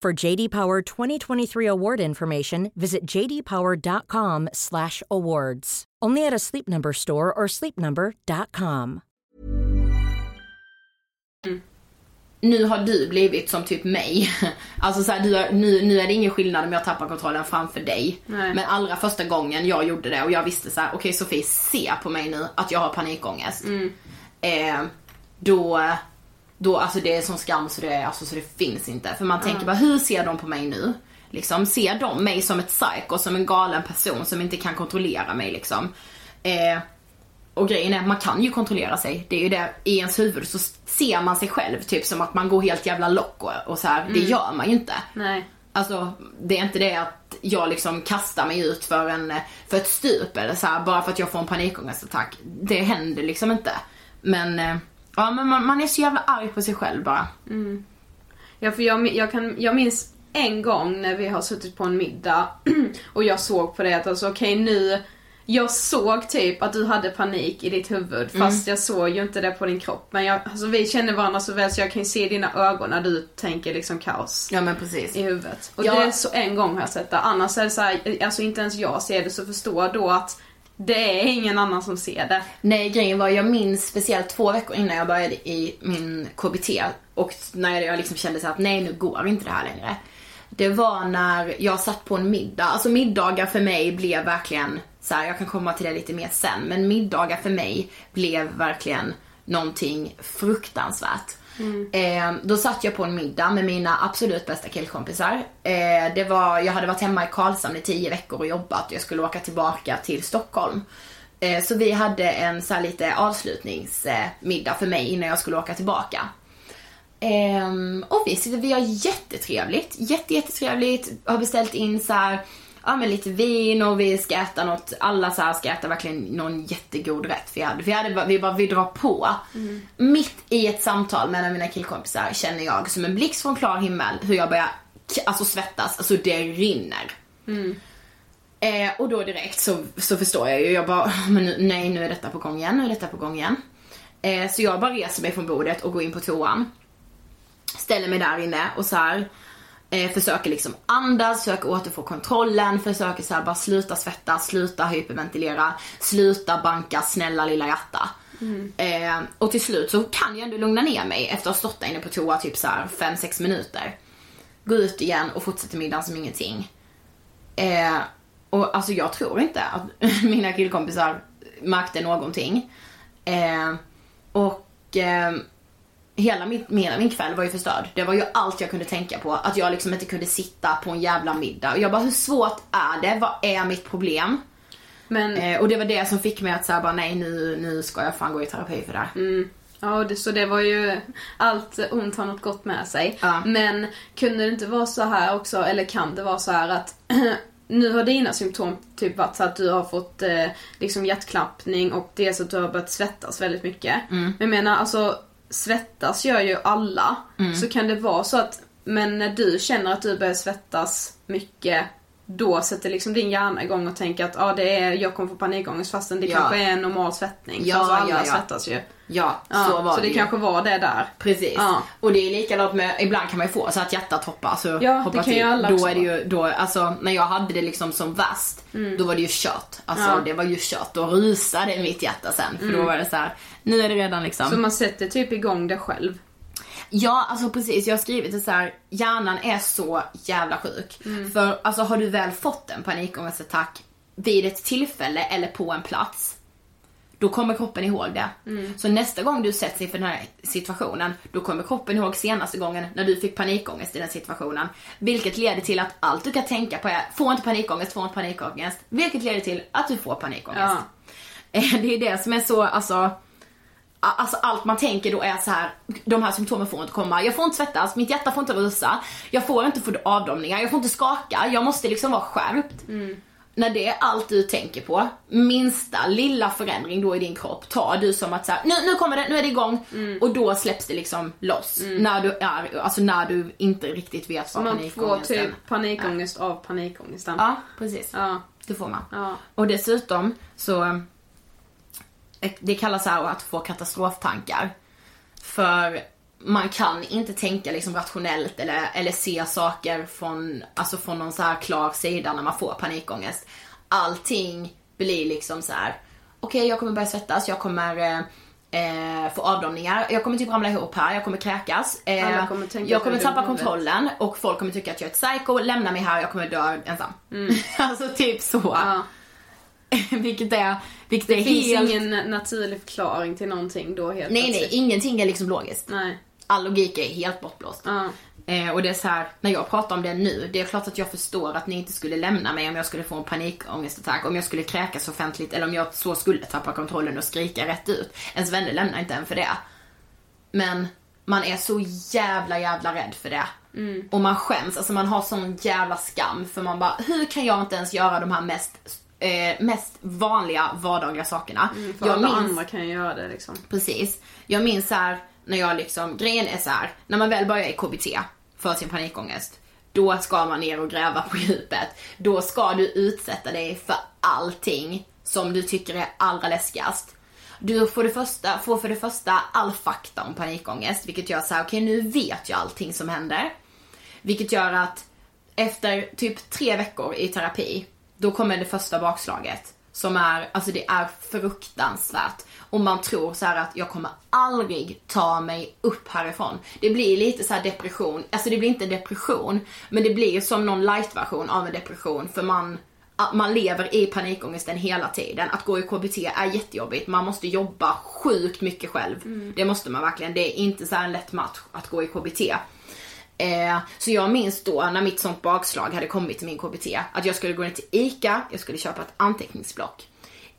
[0.00, 5.84] For JD Power 2023 award information, visit jdpower.com/awards.
[6.00, 9.00] Only at a Sleep Number store or sleepnumber.com.
[12.40, 14.30] nu har du blivit som typ mig.
[14.78, 17.44] Alltså så här, du har, nu, nu är det ingen skillnad om jag tappar kontrollen
[17.44, 18.20] framför dig.
[18.26, 18.54] Nej.
[18.54, 21.92] Men allra första gången jag gjorde det och jag visste så här: okej Sofie se
[22.02, 23.64] på mig nu att jag har panikångest.
[24.40, 24.80] Eh,
[25.38, 25.80] då,
[26.58, 29.14] då, alltså det är sån skam så det, alltså, så det finns inte.
[29.14, 30.94] För man tänker bara, hur ser de på mig nu?
[31.30, 35.34] Liksom, ser de mig som ett psycho, som en galen person som inte kan kontrollera
[35.34, 35.92] mig liksom?
[36.42, 36.78] Eh,
[37.54, 39.26] och grejen är att man kan ju kontrollera sig.
[39.28, 42.34] Det är ju det, i ens huvud så ser man sig själv typ som att
[42.34, 44.10] man går helt jävla lock och, och så här.
[44.14, 44.94] det gör man ju inte.
[45.14, 45.48] Nej.
[45.72, 49.32] Alltså det är inte det att jag liksom kastar mig ut för, en,
[49.68, 52.36] för ett stup eller så här, bara för att jag får en panikångestattack.
[52.42, 53.72] Det händer liksom inte.
[54.20, 54.76] Men, eh,
[55.18, 57.26] ja men man, man är så jävla arg på sig själv bara.
[58.58, 61.96] Ja, för jag, jag, kan, jag minns en gång när vi har suttit på en
[61.96, 62.48] middag
[63.12, 65.02] och jag såg på det att alltså okej nu
[65.50, 69.40] jag såg typ att du hade panik i ditt huvud fast jag såg ju inte
[69.40, 70.08] det på din kropp.
[70.10, 72.52] Men jag, alltså vi känner varandra så väl så jag kan ju se i dina
[72.54, 75.16] ögon när du tänker liksom kaos Ja men precis.
[75.16, 75.72] i huvudet.
[75.74, 75.94] Och Ja.
[75.94, 77.18] det är så en gång har jag sett det.
[77.18, 80.40] Annars är det så här, alltså inte ens jag ser det så förstår då att
[80.80, 82.42] det är ingen annan som ser det.
[82.60, 86.70] Nej grejen var, jag minns speciellt två veckor innan jag började i min KBT
[87.14, 89.96] och när jag liksom kände så att nej nu går inte det här längre.
[90.50, 95.14] Det var när jag satt på en middag, alltså middagar för mig blev verkligen så
[95.14, 99.14] här, jag kan komma till det lite mer sen, men middagar för mig blev verkligen
[99.44, 101.36] någonting fruktansvärt.
[101.58, 101.88] Mm.
[101.92, 105.42] Eh, då satt jag på en middag med mina absolut bästa killkompisar.
[105.62, 108.92] Eh, det var, jag hade varit hemma i Karlshamn i tio veckor och jobbat och
[108.92, 110.84] jag skulle åka tillbaka till Stockholm.
[111.40, 115.74] Eh, så vi hade en så här lite avslutningsmiddag för mig innan jag skulle åka
[115.74, 116.28] tillbaka.
[117.20, 122.38] Ehm, och vi sitter, vi har jättetrevligt, jätte, jättetrevligt, har beställt in så här,
[122.84, 126.20] ja men lite vin och vi ska äta något, alla så här ska äta verkligen
[126.20, 127.50] någon jättegod rätt.
[127.54, 129.28] Vi hade, vi hade vi bara, vi drar på.
[129.96, 133.56] Mitt i ett samtal med en av mina killkompisar känner jag som en blixt från
[133.56, 134.70] klar himmel hur jag börjar
[135.26, 137.12] alltså svettas, alltså det rinner.
[138.60, 142.04] Eh, och då direkt så, så förstår jag ju, jag bara, men nu, nej nu
[142.04, 143.56] är detta på gång igen, nu är detta på gång igen.
[144.22, 146.72] Eh, så jag bara reser mig från bordet och går in på toan.
[147.78, 149.28] Ställer mig där inne och så här.
[149.90, 156.60] Eh, försöker liksom andas, försöker återfå kontrollen, försöker så bara sluta svettas, sluta hyperventilera, sluta
[156.62, 158.08] banka snälla lilla hjärta.
[158.76, 161.80] Eh, och till slut så kan jag ändå lugna ner mig efter att ha stått
[161.80, 163.98] där inne på toa typ så här 5-6 minuter.
[164.64, 166.72] Gå ut igen och fortsätter middagen som ingenting.
[167.56, 167.96] Eh,
[168.50, 169.82] och alltså jag tror inte att
[170.22, 171.22] mina killkompisar
[171.62, 172.72] märkte någonting.
[173.24, 173.74] Eh,
[174.32, 175.32] och eh,
[176.18, 177.88] hela, min, hela min kväll var ju förstörd.
[177.94, 179.32] Det var ju allt jag kunde tänka på.
[179.32, 181.72] Att jag liksom inte kunde sitta på en jävla middag.
[181.72, 183.18] Och jag bara, hur svårt är det?
[183.20, 184.40] Vad är mitt problem?
[185.08, 187.82] Men Eh, och det var det som fick mig att säga bara nej nu, nu
[187.82, 189.10] ska jag fan gå i terapi för det här.
[189.80, 191.00] Ja, och det, så det var ju
[191.36, 193.18] allt ont har något gott med sig.
[193.20, 193.42] Ja.
[193.46, 196.94] Men kunde det inte vara så här också, eller kan det vara så här att
[197.68, 200.46] nu har dina symptom typ varit så att du har fått eh,
[200.78, 203.96] liksom hjärtklappning och dels att du har börjat svettas väldigt mycket.
[204.08, 205.18] Men jag menar alltså
[205.50, 207.16] svettas gör ju alla.
[207.54, 211.86] Så kan det vara så att, men när du känner att du börjar svettas mycket
[212.30, 215.34] då sätter liksom din hjärna igång och tänker att ah, det är, jag kommer få
[215.34, 216.38] panikångest fastän det Ja.
[216.38, 217.60] kanske är en normal svettning.
[217.64, 218.32] Ja, alltså alla ja, ja.
[218.32, 218.80] svettas ju.
[219.06, 220.14] Ja, Ja, så var så det det ju.
[220.14, 221.06] kanske var det där.
[221.18, 221.54] Precis.
[221.56, 221.82] Ja.
[222.00, 224.48] Och det är likadant med, ibland kan man ju få så att hjärtat hoppar.
[224.48, 225.44] Alltså, Ja, hoppar till.
[225.44, 228.64] alla Då också är det ju, då, alltså när jag hade det liksom som värst,
[228.98, 229.76] då var det ju kört.
[229.84, 230.20] Alltså Ja.
[230.24, 230.94] det var ju kört.
[230.94, 232.58] Då rusade mitt hjärta sen.
[232.58, 234.50] För då var det så här, nu är det redan liksom.
[234.50, 236.18] Så man sätter typ igång det själv.
[236.90, 237.86] Ja, alltså precis.
[237.86, 238.74] Jag har skrivit det så här.
[238.90, 240.98] hjärnan är så jävla sjuk.
[241.32, 246.34] För alltså har du väl fått en panikångestattack vid ett tillfälle eller på en plats,
[247.18, 248.28] då kommer kroppen ihåg det.
[248.78, 252.86] Så nästa gång du sätts inför den här situationen, då kommer kroppen ihåg senaste gången
[252.94, 254.68] när du fick panikångest i den situationen.
[254.98, 258.14] Vilket leder till att allt du kan tänka på är, få inte panikångest, få inte
[258.14, 258.78] panikångest.
[258.88, 260.62] Vilket leder till att du får panikångest.
[260.62, 260.78] Ja.
[261.52, 263.10] Eh, Det är det som är så, alltså
[264.00, 265.70] Alltså allt man tänker då är så här,
[266.04, 267.22] de här symptomen får inte komma.
[267.22, 268.98] Jag får inte svettas, mitt hjärta får inte rusa,
[269.30, 272.74] jag får inte få avdomningar, jag får inte skaka, jag måste liksom vara skärpt.
[273.54, 277.96] När det är allt du tänker på, minsta lilla förändring då i din kropp tar
[277.96, 279.86] du som att så här, nu, nu kommer det, nu är det igång.
[280.20, 281.82] Och då släpps det liksom loss.
[281.82, 286.40] När du är, alltså när du inte riktigt vet vad Man får panikångesten typ panikångest
[286.40, 287.34] av panikångesten.
[287.38, 288.10] Ja, precis.
[288.12, 288.42] Ja.
[288.66, 289.04] Det får man.
[289.12, 289.34] Ja.
[289.54, 291.00] Och dessutom så,
[292.60, 294.74] det kallas så att få katastroftankar.
[295.42, 296.00] För
[296.38, 301.42] man kan inte tänka liksom rationellt eller, eller se saker från, alltså från någon så
[301.42, 303.46] här klar sida när man får panikångest.
[303.88, 306.00] Allting blir liksom så här.
[306.40, 308.18] okej jag kommer börja svettas, jag kommer eh,
[308.70, 312.02] eh, få avdomningar, jag kommer typ ramla ihop här, jag kommer kräkas.
[312.04, 315.58] Eh, kommer jag kommer tappa kontrollen och folk kommer tycka att jag är ett psycho,
[315.58, 317.12] lämna mig här, jag kommer dö ensam.
[317.78, 318.58] alltså typ så.
[318.58, 318.88] Mm.
[318.88, 319.02] Ja.
[320.10, 320.76] vilket är,
[321.08, 321.90] vilket Det är finns helt...
[321.90, 324.72] ingen naturlig förklaring till någonting då helt Nej nej, plötsligt.
[324.72, 325.88] ingenting är liksom logiskt.
[325.88, 326.18] Nej.
[326.46, 327.82] All logik är helt bortblåst.
[327.84, 328.08] Ja.
[328.46, 330.88] Eh, och det är så här, när jag pratar om det nu, det är klart
[330.88, 334.26] att jag förstår att ni inte skulle lämna mig om jag skulle få en panikångestattack,
[334.26, 337.88] om jag skulle kräkas offentligt eller om jag så skulle tappa kontrollen och skrika rätt
[337.88, 338.16] ut.
[338.34, 339.48] Ens vänner lämnar inte en för det.
[340.52, 340.86] Men
[341.24, 341.80] man är så
[342.18, 343.44] jävla jävla rädd för det.
[344.10, 347.60] Och man skäms, alltså man har sån jävla skam för man bara, hur kan jag
[347.60, 348.72] inte ens göra de här mest,
[349.18, 351.68] eh, mest vanliga vardagliga sakerna?
[351.98, 353.56] För jag alla minns- andra kan ju göra det liksom.
[353.68, 354.20] Precis.
[354.46, 357.72] Jag minns här när jag liksom, grejen är så här, när man väl börjar i
[357.72, 358.18] KBT
[358.58, 359.58] för sin panikångest,
[359.92, 361.88] då ska man ner och gräva på djupet.
[362.18, 367.14] Då ska du utsätta dig för allting som du tycker är allra läskigast.
[367.60, 371.54] Du får, det första, får för det första all fakta om panikångest, vilket gör så
[371.54, 373.52] här, okej nu vet jag allting som händer.
[374.22, 375.04] Vilket gör att
[375.56, 377.86] efter typ tre veckor i terapi,
[378.18, 379.74] då kommer det första bakslaget.
[379.92, 382.44] Som är, alltså det är fruktansvärt.
[382.70, 386.58] Och man tror så här att jag kommer aldrig ta mig upp härifrån.
[386.80, 390.66] Det blir lite så här depression, alltså det blir inte depression, men det blir som
[390.66, 392.78] någon light-version av en depression för man
[393.32, 395.50] man lever i panikångesten hela tiden.
[395.50, 397.06] Att gå i KBT är jättejobbigt.
[397.06, 399.16] Man måste jobba sjukt mycket själv.
[399.56, 400.34] Det måste man verkligen.
[400.34, 402.40] Det är inte så här en lätt match att gå i KBT.
[403.38, 407.24] Eh, så jag minns då när mitt sånt bakslag hade kommit till min KBT att
[407.24, 410.08] jag skulle gå ner till ICA, jag skulle köpa ett anteckningsblock.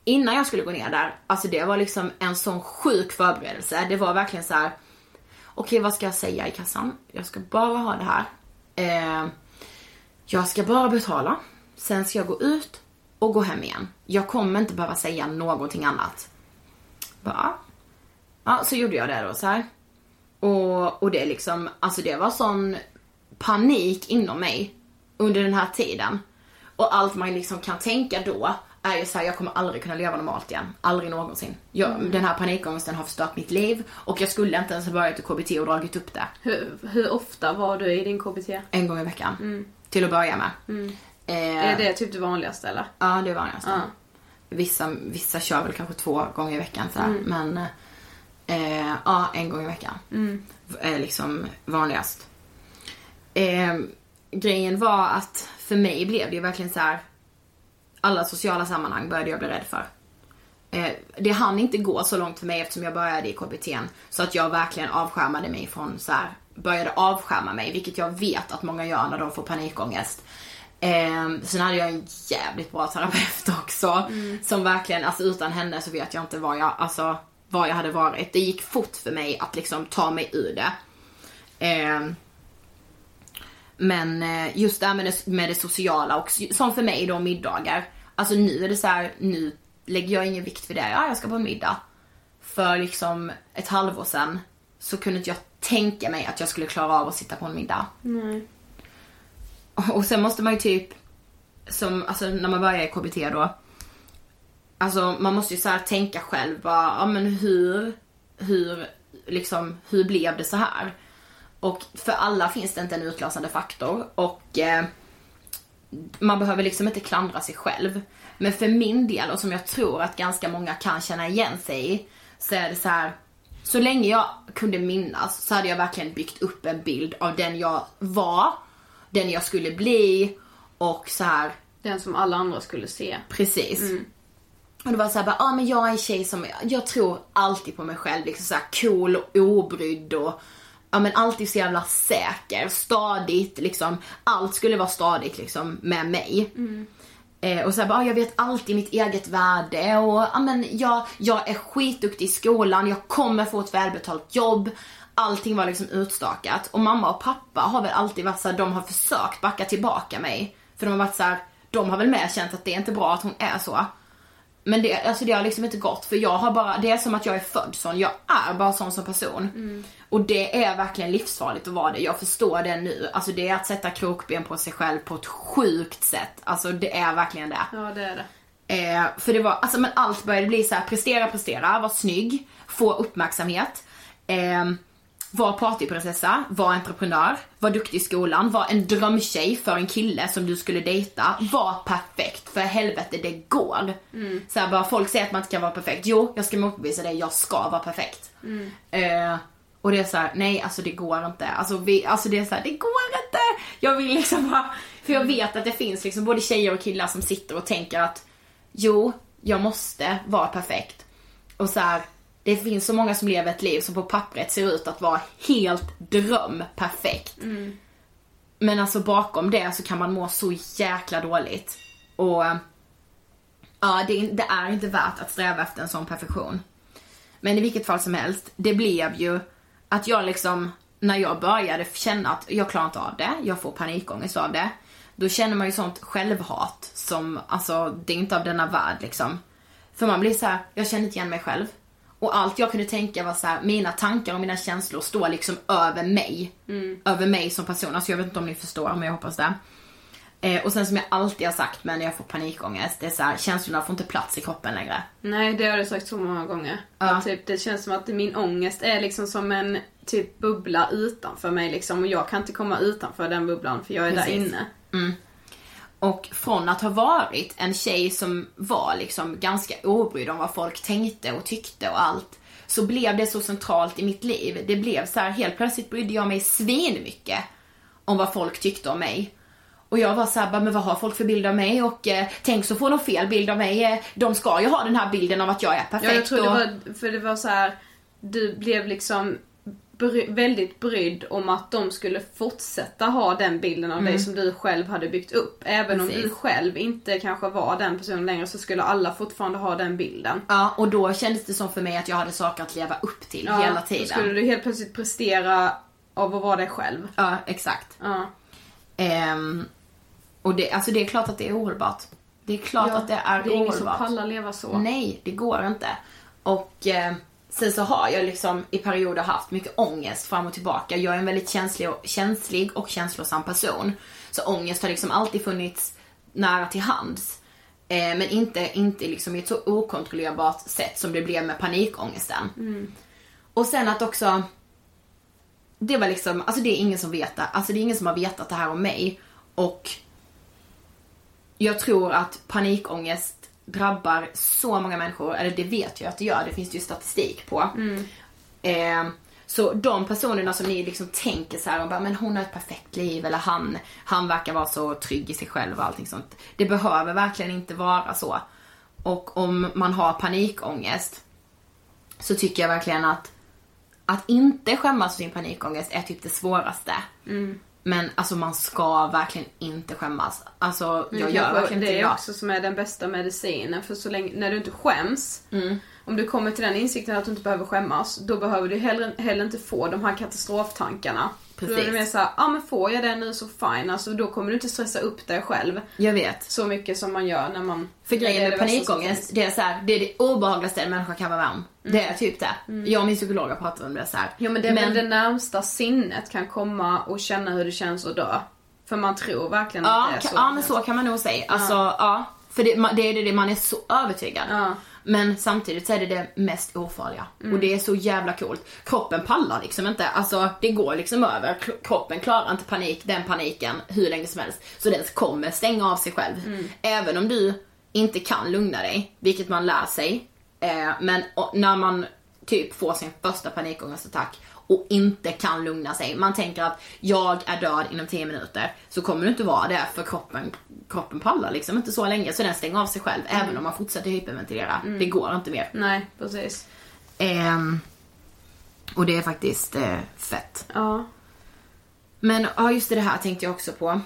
[0.04, 3.86] Innan jag skulle gå ner där, alltså det var liksom en sån sjuk förberedelse.
[3.90, 4.72] Det var verkligen så här.
[5.56, 6.98] okej vad ska jag säga i kassan?
[7.12, 8.26] Jag ska bara ha det här.
[8.76, 9.28] Eh,
[10.26, 11.40] jag ska bara betala,
[11.76, 12.82] sen ska jag gå ut
[13.20, 13.88] och gå hem igen.
[14.06, 16.30] Jag kommer inte behöva säga någonting annat.
[17.22, 17.54] Bara,
[18.44, 19.66] ja, så gjorde jag det då så här.
[20.40, 22.78] Och, och det liksom, alltså det var sån
[23.38, 24.74] panik inom mig
[25.18, 26.20] under den här tiden.
[26.76, 30.16] Och allt man liksom kan tänka då är ju såhär, jag kommer aldrig kunna leva
[30.18, 30.66] normalt igen.
[30.82, 31.56] Aldrig någonsin.
[31.72, 35.20] Jag, Den här panikångesten har förstört mitt liv och jag skulle inte ens ha börjat
[35.20, 36.24] i KBT och dragit upp det.
[36.42, 38.50] Hur, hur ofta var du i din KBT?
[38.72, 39.66] En gång i veckan.
[39.90, 40.50] Till att börja med.
[41.26, 42.86] Eh, Är det typ det vanligaste eller?
[43.00, 43.68] Ja, det är vanligast.
[43.68, 43.82] Ja.
[44.50, 47.10] Vissa, vissa kör väl kanske två gånger i veckan så här.
[47.26, 47.60] men
[48.50, 49.94] eh, ja, en gång i veckan
[50.80, 52.28] är liksom vanligast.
[53.34, 53.78] Eh,
[54.32, 57.00] grejen var att för mig blev det ju verkligen så här.
[58.02, 59.88] alla sociala sammanhang började jag bli rädd för.
[60.72, 63.68] Eh, det hann inte gå så långt för mig eftersom jag började i KBT
[64.10, 68.52] så att jag verkligen avskärmade mig från så här, började avskärma mig, vilket jag vet
[68.52, 70.24] att många gör när de får panikångest.
[70.80, 74.12] Eh, sen hade jag en jävligt bra terapeut också.
[74.44, 77.18] Som verkligen, alltså utan henne så vet jag inte vad jag, alltså,
[77.50, 78.34] vad jag hade varit.
[78.34, 80.72] Det gick fort för mig att liksom ta mig ur det.
[81.66, 82.02] Eh,
[83.78, 87.90] men just det här med det, med det sociala och som för mig då middagar.
[88.16, 89.52] Alltså nu är det så här, nu
[89.86, 90.90] lägger jag ingen vikt för det.
[90.90, 91.78] Ja, jag ska på en middag.
[92.42, 94.40] För liksom ett halvår sedan
[94.80, 97.56] så kunde inte jag tänka mig att jag skulle klara av att sitta på en
[97.56, 97.86] middag.
[98.02, 98.48] Nej.
[99.94, 100.90] Och sen måste man ju typ,
[101.68, 103.56] som, alltså när man börjar i KBT då.
[104.82, 107.94] Alltså man måste ju så här tänka själv bara, ja men hur,
[108.38, 108.88] hur,
[109.28, 110.94] liksom, hur blev det så här?
[111.60, 114.86] Och för alla finns det inte en utlösande faktor och eh,
[116.20, 118.02] man behöver liksom inte klandra sig själv.
[118.38, 121.94] Men för min del, och som jag tror att ganska många kan känna igen sig
[121.94, 122.06] i,
[122.40, 123.16] så är det så här.
[123.64, 127.60] så länge jag kunde minnas så hade jag verkligen byggt upp en bild av den
[127.60, 128.54] jag var,
[129.10, 130.38] den jag skulle bli
[130.78, 131.52] och så här
[131.82, 133.18] Den som alla andra skulle se.
[133.30, 133.92] Precis.
[134.86, 137.76] Och det var såhär, ja ah, men jag är en tjej som, jag tror alltid
[137.76, 140.42] på mig själv, liksom såhär cool och obrydd och
[140.92, 143.98] ja men alltid så jävla säker, stadigt liksom.
[144.24, 146.52] Allt skulle vara stadigt liksom med mig.
[147.42, 150.66] Eh, och så här, bara, ah, jag vet alltid mitt eget värde och ja, men
[150.72, 154.70] jag, jag är skitduktig i skolan, jag kommer få ett välbetalt jobb.
[155.16, 156.70] Allting var liksom utstakat.
[156.72, 160.20] Och mamma och pappa har väl alltid varit så här, de har försökt backa tillbaka
[160.20, 160.56] mig.
[160.78, 161.38] För de har varit så här,
[161.70, 163.86] de har väl med känt att det är inte bra att hon är så.
[164.70, 167.16] Men det, alltså det har liksom inte gått för jag har bara, det är som
[167.16, 168.00] att jag är född sån.
[168.00, 168.12] Jag
[168.50, 169.84] är bara sån som person.
[170.10, 172.00] Och det är verkligen livsfarligt att vara det.
[172.00, 173.10] Jag förstår det nu.
[173.14, 176.42] Alltså det är att sätta krokben på sig själv på ett sjukt sätt.
[176.44, 177.58] Alltså det är verkligen det.
[177.72, 178.26] Ja det är det.
[178.70, 182.48] Eh, för det var, alltså men allt började bli så här: prestera, prestera, vara snygg,
[182.68, 183.84] få uppmärksamhet.
[184.28, 184.66] Eh,
[185.32, 190.46] var partyprinsessa, var entreprenör, var duktig i skolan, var en drömtjej för en kille som
[190.46, 191.36] du skulle dejta.
[191.52, 193.94] Var perfekt, för helvete det går.
[194.50, 196.06] Så här, bara folk säger att man inte kan vara perfekt.
[196.06, 198.32] Jo, jag ska motbevisa det, jag ska vara perfekt.
[198.92, 199.36] Eh,
[199.82, 201.48] och det är så här, nej alltså det går inte.
[201.48, 203.40] Alltså, vi, alltså det är så här, det går inte!
[203.80, 204.74] Jag vill liksom bara,
[205.04, 208.00] för jag vet att det finns liksom både tjejer och killar som sitter och tänker
[208.02, 208.26] att
[208.72, 209.12] jo,
[209.42, 211.06] jag måste vara perfekt.
[211.58, 212.02] Och så här,
[212.44, 215.22] det finns så många som lever ett liv som på pappret ser ut att vara
[215.48, 217.36] helt dröm perfekt.
[218.60, 221.78] Men alltså bakom det så kan man må så jäkla dåligt.
[222.16, 222.44] Och
[223.80, 226.60] ja, det, det är inte värt att sträva efter en sån perfektion.
[227.40, 229.40] Men i vilket fall som helst, det blev ju
[229.90, 233.72] att jag liksom, när jag började känna att jag klarar inte av det, jag får
[233.72, 234.70] panikångest av det.
[235.16, 239.40] Då känner man ju sånt självhat som, alltså det är inte av denna värld liksom.
[239.94, 241.66] För man blir så här, jag känner inte igen mig själv.
[242.20, 245.58] Och allt jag kunde tänka var så här, mina tankar och mina känslor står liksom
[245.68, 246.52] över mig.
[247.06, 247.96] Över mig som person.
[247.96, 249.54] Alltså jag vet inte om ni förstår, men jag hoppas det.
[250.42, 253.10] Eh, och sen som jag alltid har sagt men när jag får panikångest, det är
[253.10, 255.04] så här, känslorna får inte plats i kroppen längre.
[255.22, 256.82] Nej det har du sagt så många gånger.
[257.00, 257.16] Ja.
[257.16, 261.52] Att typ, det känns som att min ångest är liksom som en typ bubbla utanför
[261.52, 262.00] mig liksom.
[262.00, 264.36] Och jag kan inte komma utanför den bubblan för jag är där Precis.
[264.36, 264.66] inne.
[266.00, 270.82] Och från att ha varit en tjej som var liksom ganska obrydd om vad folk
[270.82, 272.40] tänkte och tyckte och allt.
[272.68, 274.64] Så blev det så centralt i mitt liv.
[274.68, 277.40] Det blev så här, helt plötsligt brydde jag mig svinmycket
[278.06, 279.34] om vad folk tyckte om mig.
[279.90, 281.84] Och jag var såhär, men vad har folk för bild av mig?
[281.84, 283.84] Och eh, tänk så får de fel bild av mig.
[283.84, 286.12] Eh, de ska ju ha den här bilden av att jag är perfekt.
[286.12, 286.56] Ja, jag tror det och...
[286.56, 287.76] var, för det var så här.
[288.20, 289.38] du blev liksom
[290.00, 294.54] bry, väldigt brydd om att de skulle fortsätta ha den bilden av dig som du
[294.54, 295.64] själv hade byggt upp.
[295.66, 296.24] Även om Precis.
[296.24, 300.42] du själv inte kanske var den personen längre så skulle alla fortfarande ha den bilden.
[300.48, 303.30] Ja, och då kändes det som för mig att jag hade saker att leva upp
[303.30, 304.08] till hela Då tiden.
[304.08, 305.72] skulle du helt plötsligt prestera
[306.14, 307.08] av att vara dig själv.
[307.16, 307.98] Ja, exakt.
[308.02, 308.26] Ja.
[308.98, 309.66] Ehm,
[310.42, 312.04] och det, alltså det är klart att det är ohållbart.
[312.46, 313.98] Det är klart Ja, att det är det är ingen som ohållbart.
[313.98, 314.78] pallar leva så.
[314.78, 315.88] Nej, det går inte.
[316.44, 317.14] Och eh,
[317.50, 320.98] sen så har jag liksom i perioder haft mycket ångest fram och tillbaka.
[320.98, 323.92] Jag är en väldigt känslig och, känslig och känslosam person.
[324.32, 325.94] Så ångest har liksom alltid funnits
[326.34, 327.40] nära till hands.
[327.88, 332.50] Eh, men inte, inte liksom i ett så okontrollerbart sätt som det blev med panikångesten.
[333.54, 334.44] Och sen att också
[335.80, 337.44] det var liksom, alltså det är ingen som vet det.
[337.44, 339.20] Alltså det är ingen som har vetat det här om mig.
[339.56, 339.90] Och
[341.58, 343.39] jag tror att panikångest
[343.72, 346.84] drabbar så många människor, eller det vet jag att det gör, det finns det ju
[346.84, 347.70] statistik på.
[348.62, 349.08] Eh,
[349.46, 352.54] så de personerna som ni liksom tänker så här och bara, men hon har ett
[352.54, 356.36] perfekt liv eller han, han verkar vara så trygg i sig själv och allting sånt.
[356.56, 358.42] Det behöver verkligen inte vara så.
[359.04, 361.24] Och om man har panikångest
[362.20, 363.32] så tycker jag verkligen att
[364.06, 366.94] att inte skämmas för sin panikångest är typ det svåraste.
[367.84, 370.44] Men alltså man ska verkligen inte skämmas.
[370.60, 373.84] Alltså jag Men gör verkligen inte det det är också som är den bästa medicinen.
[373.84, 375.76] För så länge, när du inte skäms, Mm.
[376.06, 379.16] om du kommer till den insikten att du inte behöver skämmas, då behöver du heller,
[379.18, 381.30] heller inte få de här katastroftankarna.
[381.60, 381.76] Precis.
[381.76, 383.90] Då är det mer såhär, ja ah, men får jag det nu så fine.
[383.90, 386.52] Alltså då kommer du inte stressa upp dig själv Jag vet.
[386.52, 387.90] så mycket som man gör när man...
[388.04, 391.14] För grejen det med panikångest, det är så här, det är det obehagligaste en människa
[391.14, 391.66] kan vara med om.
[391.84, 392.82] Det är typ det.
[392.86, 394.30] Jag och min psykolog har pratat om det så här.
[394.38, 398.06] Ja men det är väl det närmsta sinnet kan komma och känna hur det känns
[398.06, 398.40] att dö.
[398.90, 400.36] För man tror verkligen Ja, att det är så.
[400.36, 401.46] ja men så kan man nog säga.
[401.48, 402.26] Alltså, ja.
[402.52, 404.44] För det, det är det man är så övertygad.
[404.50, 404.76] Ja.
[405.10, 407.26] Men samtidigt så är det det mest ofarliga.
[407.54, 408.66] Och det är så jävla coolt.
[408.84, 410.08] Kroppen pallar liksom inte.
[410.08, 411.58] Alltså det går liksom över.
[411.84, 414.62] Kroppen klarar inte panik, den paniken hur länge som helst.
[414.80, 416.36] Så den kommer stänga av sig själv.
[416.82, 417.54] Även om du
[417.92, 420.28] inte kan lugna dig, vilket man lär sig.
[420.60, 422.06] Eh, men och, när man
[422.46, 424.38] typ får sin första panikångestattack
[424.70, 426.16] och inte kan lugna sig.
[426.16, 428.74] Man tänker att jag är död inom 10 minuter.
[428.90, 430.52] Så kommer du inte vara det för kroppen,
[430.90, 433.74] kroppen pallar liksom inte så länge så den stänger av sig själv även om man
[433.74, 434.82] fortsätter hyperventilera.
[435.00, 435.70] Det går inte mer.
[435.74, 436.68] Nej, precis.
[437.18, 437.80] Ehm,
[438.96, 440.66] och det är faktiskt eh, fett.
[440.74, 441.06] Ja.
[442.20, 444.02] Men ja, just det här tänkte jag också på.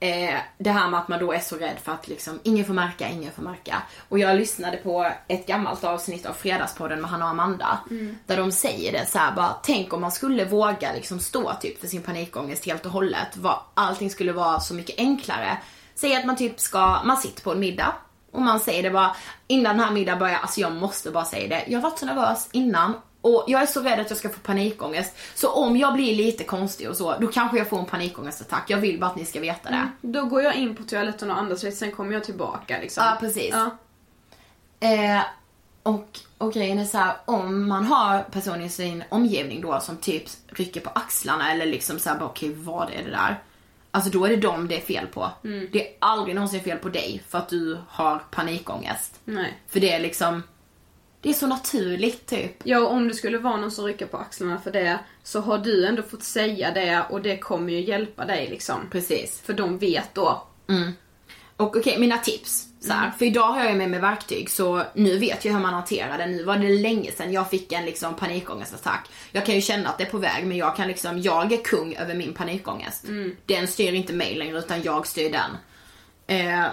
[0.00, 2.74] Eh, det här med att man då är så rädd för att liksom, ingen får
[2.74, 3.82] märka, ingen får märka.
[4.08, 7.78] Och jag lyssnade på ett gammalt avsnitt av Fredagspodden med Hanna och Amanda.
[8.26, 11.80] Där de säger det så här, bara, tänk om man skulle våga liksom stå typ
[11.80, 13.36] för sin panikångest helt och hållet.
[13.36, 15.58] Vad, allting skulle vara så mycket enklare.
[15.94, 17.94] Säg att man typ ska, man sitter på en middag.
[18.32, 19.16] Och man säger det bara,
[19.46, 21.64] innan den här middagen börjar, alltså jag måste bara säga det.
[21.66, 22.94] Jag har varit så nervös innan
[23.26, 25.16] och jag är så rädd att jag ska få panikångest.
[25.34, 28.64] Så om jag blir lite konstig och så, då kanske jag får en panikångestattack.
[28.70, 29.88] Jag vill bara att ni ska veta det.
[30.00, 33.04] Då går jag in på toaletten och andas lite, sen kommer jag tillbaka liksom.
[33.04, 33.54] Ja, precis.
[33.54, 33.76] Ja.
[34.88, 35.22] Eh,
[35.82, 39.96] och, och grejen är så här, om man har personer i sin omgivning då som
[39.96, 43.42] typ rycker på axlarna eller liksom såhär bara okej vad är det där?
[43.90, 45.30] Alltså då är det dem det är fel på.
[45.72, 49.20] Det är aldrig någonsin fel på dig för att du har panikångest.
[49.24, 49.58] Nej.
[49.68, 50.42] För det är liksom,
[51.26, 52.52] det är så naturligt typ.
[52.64, 55.58] Ja, och om det skulle vara någon som rycker på axlarna för det, så har
[55.58, 58.88] du ändå fått säga det och det kommer ju hjälpa dig liksom.
[58.90, 59.40] Precis.
[59.40, 60.46] För de vet då.
[61.56, 62.68] Och okej, mina tips.
[62.80, 65.60] Så här, För idag har jag ju med mig verktyg så nu vet jag hur
[65.60, 66.26] man hanterar det.
[66.26, 69.08] Nu var det länge sedan jag fick en liksom panikångestattack.
[69.32, 71.64] Jag kan ju känna att det är på väg men jag kan liksom, jag är
[71.64, 73.04] kung över min panikångest.
[73.46, 75.50] Den styr inte mig längre utan jag styr den.
[76.26, 76.66] Eh,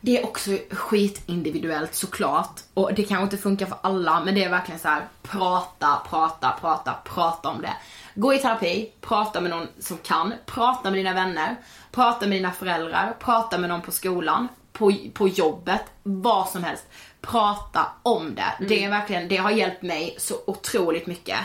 [0.00, 2.60] det är också skitindividuellt såklart.
[2.74, 6.56] Och det kanske inte funkar för alla men det är verkligen så här: prata, prata,
[6.60, 7.72] prata, prata om det.
[8.14, 11.56] Gå i terapi, prata med någon som kan, prata med dina vänner,
[11.90, 16.84] prata med dina föräldrar, prata med någon på skolan, på, på jobbet, vad som helst.
[17.20, 18.66] Prata om det.
[18.68, 21.38] Det är verkligen, det har hjälpt mig så otroligt mycket.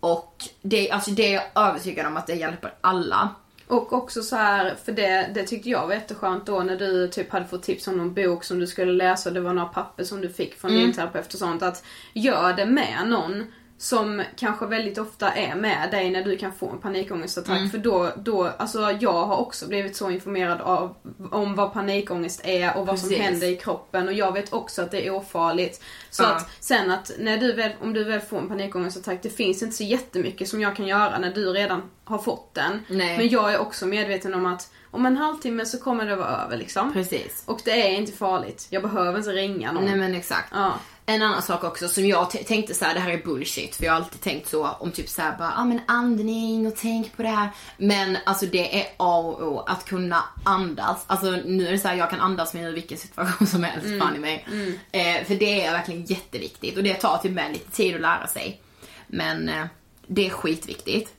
[0.00, 3.28] Och det, alltså det är jag övertygad om att det hjälper alla.
[3.70, 7.30] Och också så här, för det, det tyckte jag var jätteskönt då när du typ
[7.32, 9.28] hade fått tips om någon bok som du skulle läsa.
[9.28, 11.62] Och det var några papper som du fick från din terapeut och sånt.
[11.62, 13.44] Att gör det med någon
[13.82, 17.70] som kanske väldigt ofta är med dig när du kan få en panikångestattack.
[17.70, 20.94] För då, då, alltså jag har också blivit så informerad av,
[21.30, 23.24] om vad panikångest är och vad som Precis.
[23.24, 25.82] händer i kroppen och jag vet också att det är ofarligt.
[26.10, 26.28] Så Ja.
[26.28, 29.76] att sen att när du väl, om du väl får en panikångestattack, det finns inte
[29.76, 32.84] så jättemycket som jag kan göra när du redan har fått den.
[32.88, 33.16] Nej.
[33.18, 36.56] Men jag är också medveten om att om en halvtimme så kommer det vara över
[36.56, 36.92] liksom.
[36.92, 37.42] Precis.
[37.46, 38.66] Och det är inte farligt.
[38.70, 39.84] Jag behöver inte ringa någon.
[39.84, 40.48] Nej men exakt.
[40.52, 40.72] Ja.
[41.06, 43.76] En annan sak också som jag tänkte så här, det här är bullshit.
[43.76, 46.76] För jag har alltid tänkt så om typ så här, bara, ah, men andning och
[46.76, 47.50] tänk på det här.
[47.76, 51.04] Men alltså det är A och O att kunna andas.
[51.06, 53.86] Alltså nu är det så här, jag kan andas mig ur vilken situation som helst,
[54.00, 54.46] fan i mig.
[54.92, 58.26] Eh, för det är verkligen jätteviktigt och det tar typ med lite tid att lära
[58.26, 58.60] sig.
[59.06, 59.66] Men eh,
[60.06, 61.14] det är skitviktigt.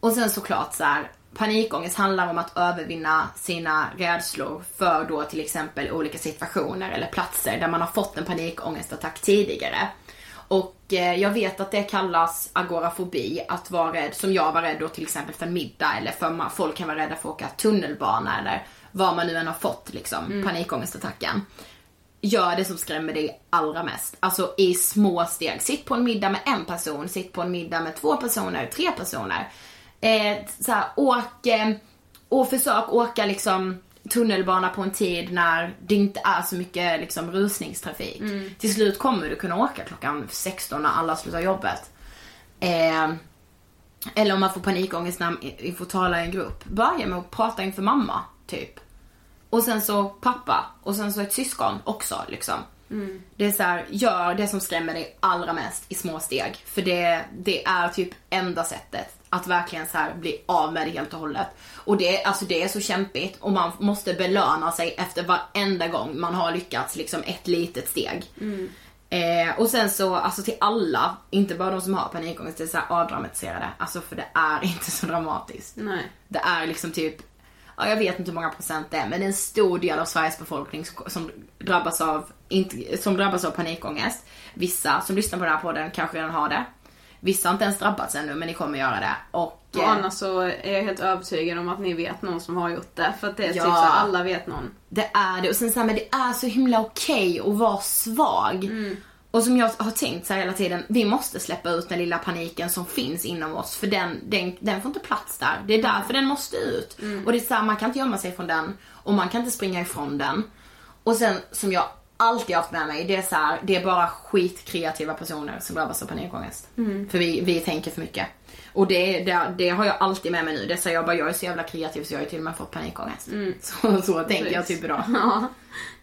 [0.00, 5.40] Och sen såklart så här, panikångest handlar om att övervinna sina rädslor för då till
[5.40, 9.88] exempel olika situationer eller platser där man har fått en panikångestattack tidigare.
[10.48, 14.76] Och eh, jag vet att det kallas agorafobi, att vara rädd, som jag var rädd
[14.80, 17.48] då till exempel för middag eller för ma- folk kan vara rädda för att åka
[17.48, 21.46] tunnelbana eller vad man nu än har fått liksom, panikångestattacken.
[22.20, 24.16] Gör det som skrämmer dig allra mest.
[24.20, 25.62] Alltså i små steg.
[25.62, 28.90] Sitt på en middag med en person, sitt på en middag med två personer, tre
[28.90, 29.48] personer.
[30.04, 31.76] Eh, så här, åk eh,
[32.28, 33.78] och försök åka liksom
[34.10, 38.22] tunnelbana på en tid när det inte är så mycket liksom rusningstrafik.
[38.58, 41.92] Till slut kommer du kunna åka klockan 16 när alla slutar jobbet.
[42.60, 43.10] Eh,
[44.14, 46.64] eller om man får panikångest när man får tala i en grupp.
[46.64, 48.80] Börja med att prata inför mamma, typ.
[49.50, 52.58] Och sen så pappa och sen så ett syskon också liksom.
[53.36, 56.56] Det är så här, gör det som skrämmer dig allra mest i små steg.
[56.66, 60.90] För det, det är typ enda sättet att verkligen så här bli av med det
[60.90, 61.46] helt och hållet.
[61.74, 66.20] Och det, alltså det är så kämpigt och man måste belöna sig efter varenda gång
[66.20, 68.24] man har lyckats liksom ett litet steg.
[69.10, 72.68] Eh, och sen så, alltså till alla, inte bara de som har panikångest, det är
[72.68, 73.68] så här avdramatiserade.
[73.78, 75.76] Alltså för det är inte så dramatiskt.
[75.76, 76.10] Nej.
[76.28, 77.16] Det är liksom typ,
[77.76, 79.98] ja, jag vet inte hur många procent det är, men det är en stor del
[79.98, 84.26] av Sveriges befolkning som, som, drabbas, av, inte, som drabbas av panikångest.
[84.54, 86.64] Vissa som lyssnar på den här podden kanske redan har det.
[87.24, 89.16] Vissa har inte ens drabbats ännu, men ni kommer göra det.
[89.30, 89.42] Och,
[89.74, 92.68] Och eh, annars så är jag helt övertygad om att ni vet någon som har
[92.68, 93.14] gjort det.
[93.20, 93.52] För att det är Ja.
[93.52, 94.70] typ så alla vet någon.
[94.88, 95.48] Det är det.
[95.48, 98.70] Och sen så här, men det är så himla okej att vara svag.
[99.30, 102.70] Och som jag har tänkt så hela tiden, vi måste släppa ut den lilla paniken
[102.70, 103.76] som finns inom oss.
[103.76, 105.60] För den, den, den får inte plats där.
[105.66, 106.96] Det är därför den måste ut.
[107.26, 108.76] Och det är så här, man kan inte gömma sig från den.
[108.90, 110.44] Och man kan inte springa ifrån den.
[111.04, 111.84] Och sen som jag
[112.16, 113.04] alltid haft med mig.
[113.04, 116.68] Det är så här, det är bara skitkreativa personer som drabbas av panikångest.
[117.10, 118.26] För vi, vi tänker för mycket.
[118.72, 120.66] Och det, det, det har jag alltid med mig nu.
[120.66, 122.56] Det säger jag bara, jag är så jävla kreativ så jag har till och med
[122.56, 123.28] fått panikångest.
[123.60, 125.02] Så, så tänker jag typ idag.
[125.14, 125.48] Ja,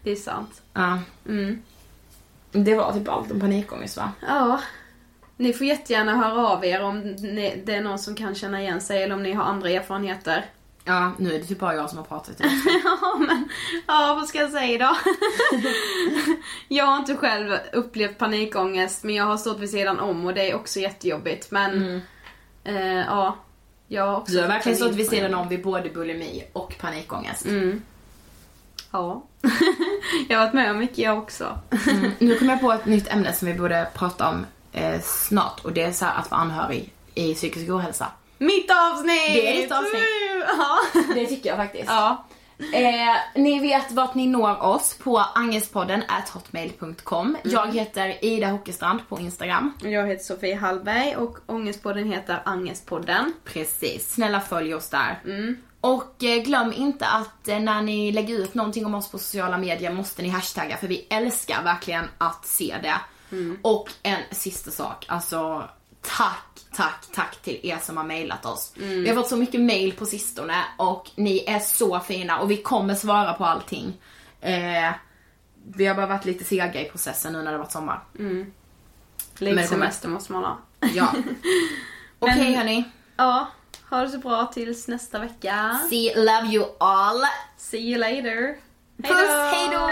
[0.02, 0.62] det är sant.
[0.72, 0.98] Ja.
[2.52, 4.12] Det var typ allt om panikångest va?
[4.28, 4.60] Ja.
[5.36, 8.80] Ni får jättegärna höra av er om ni, det är någon som kan känna igen
[8.80, 10.44] sig eller om ni har andra erfarenheter.
[10.84, 12.52] Ja, nu är det typ bara jag som har pratat idag.
[12.84, 13.48] Ja men,
[13.86, 14.96] ja vad ska jag säga då?
[16.68, 20.50] jag har inte själv upplevt panikångest men jag har stått vid sidan om och det
[20.50, 22.02] är också jättejobbigt men
[22.64, 23.36] eh, ja.
[23.88, 27.46] Jag har också Du har verkligen stått vid sidan om vid både bulimi och panikångest.
[28.92, 29.24] Ja.
[30.28, 31.58] jag har varit med om mycket jag också.
[32.18, 35.72] Nu kommer jag på ett nytt ämne som vi borde prata om eh, snart och
[35.72, 38.06] det är så att vara anhörig i psykisk ohälsa.
[38.42, 39.34] Mitt avsnitt!
[39.34, 40.02] Det är ditt avsnitt.
[40.58, 40.78] Ja.
[41.14, 41.86] Det tycker jag faktiskt.
[41.88, 42.24] ja.
[42.72, 47.36] Eh, ni vet vart ni når oss på angestpodden hotmail.com.
[47.44, 49.72] Jag heter Ida Hockestrand på Instagram.
[49.82, 53.32] Jag heter Sofie Hallberg och Ångestpodden heter Angestpodden.
[53.44, 55.20] Precis, snälla följ oss där.
[55.80, 59.58] Och eh, glöm inte att eh, när ni lägger ut någonting om oss på sociala
[59.58, 63.00] medier måste ni hashtagga för vi älskar verkligen att se det.
[63.62, 65.68] Och en sista sak, alltså
[66.02, 68.72] tack, tack, tack till er som har mejlat oss.
[68.76, 72.56] Vi har fått så mycket mejl på sistone och ni är så fina och vi
[72.56, 73.92] kommer svara på allting.
[74.40, 74.90] Eh,
[75.74, 78.00] vi har bara varit lite sega i processen nu när det varit sommar.
[78.14, 78.44] Lite
[79.38, 80.58] Men kommer- semester måste man ha.
[80.94, 81.12] Ja.
[82.18, 82.84] Okej Men- hörni.
[83.16, 83.48] Ja,
[83.90, 85.78] ha det så bra tills nästa vecka.
[85.90, 87.20] See, love you all.
[87.56, 88.56] See you later.
[89.02, 89.88] Puss, hejdå!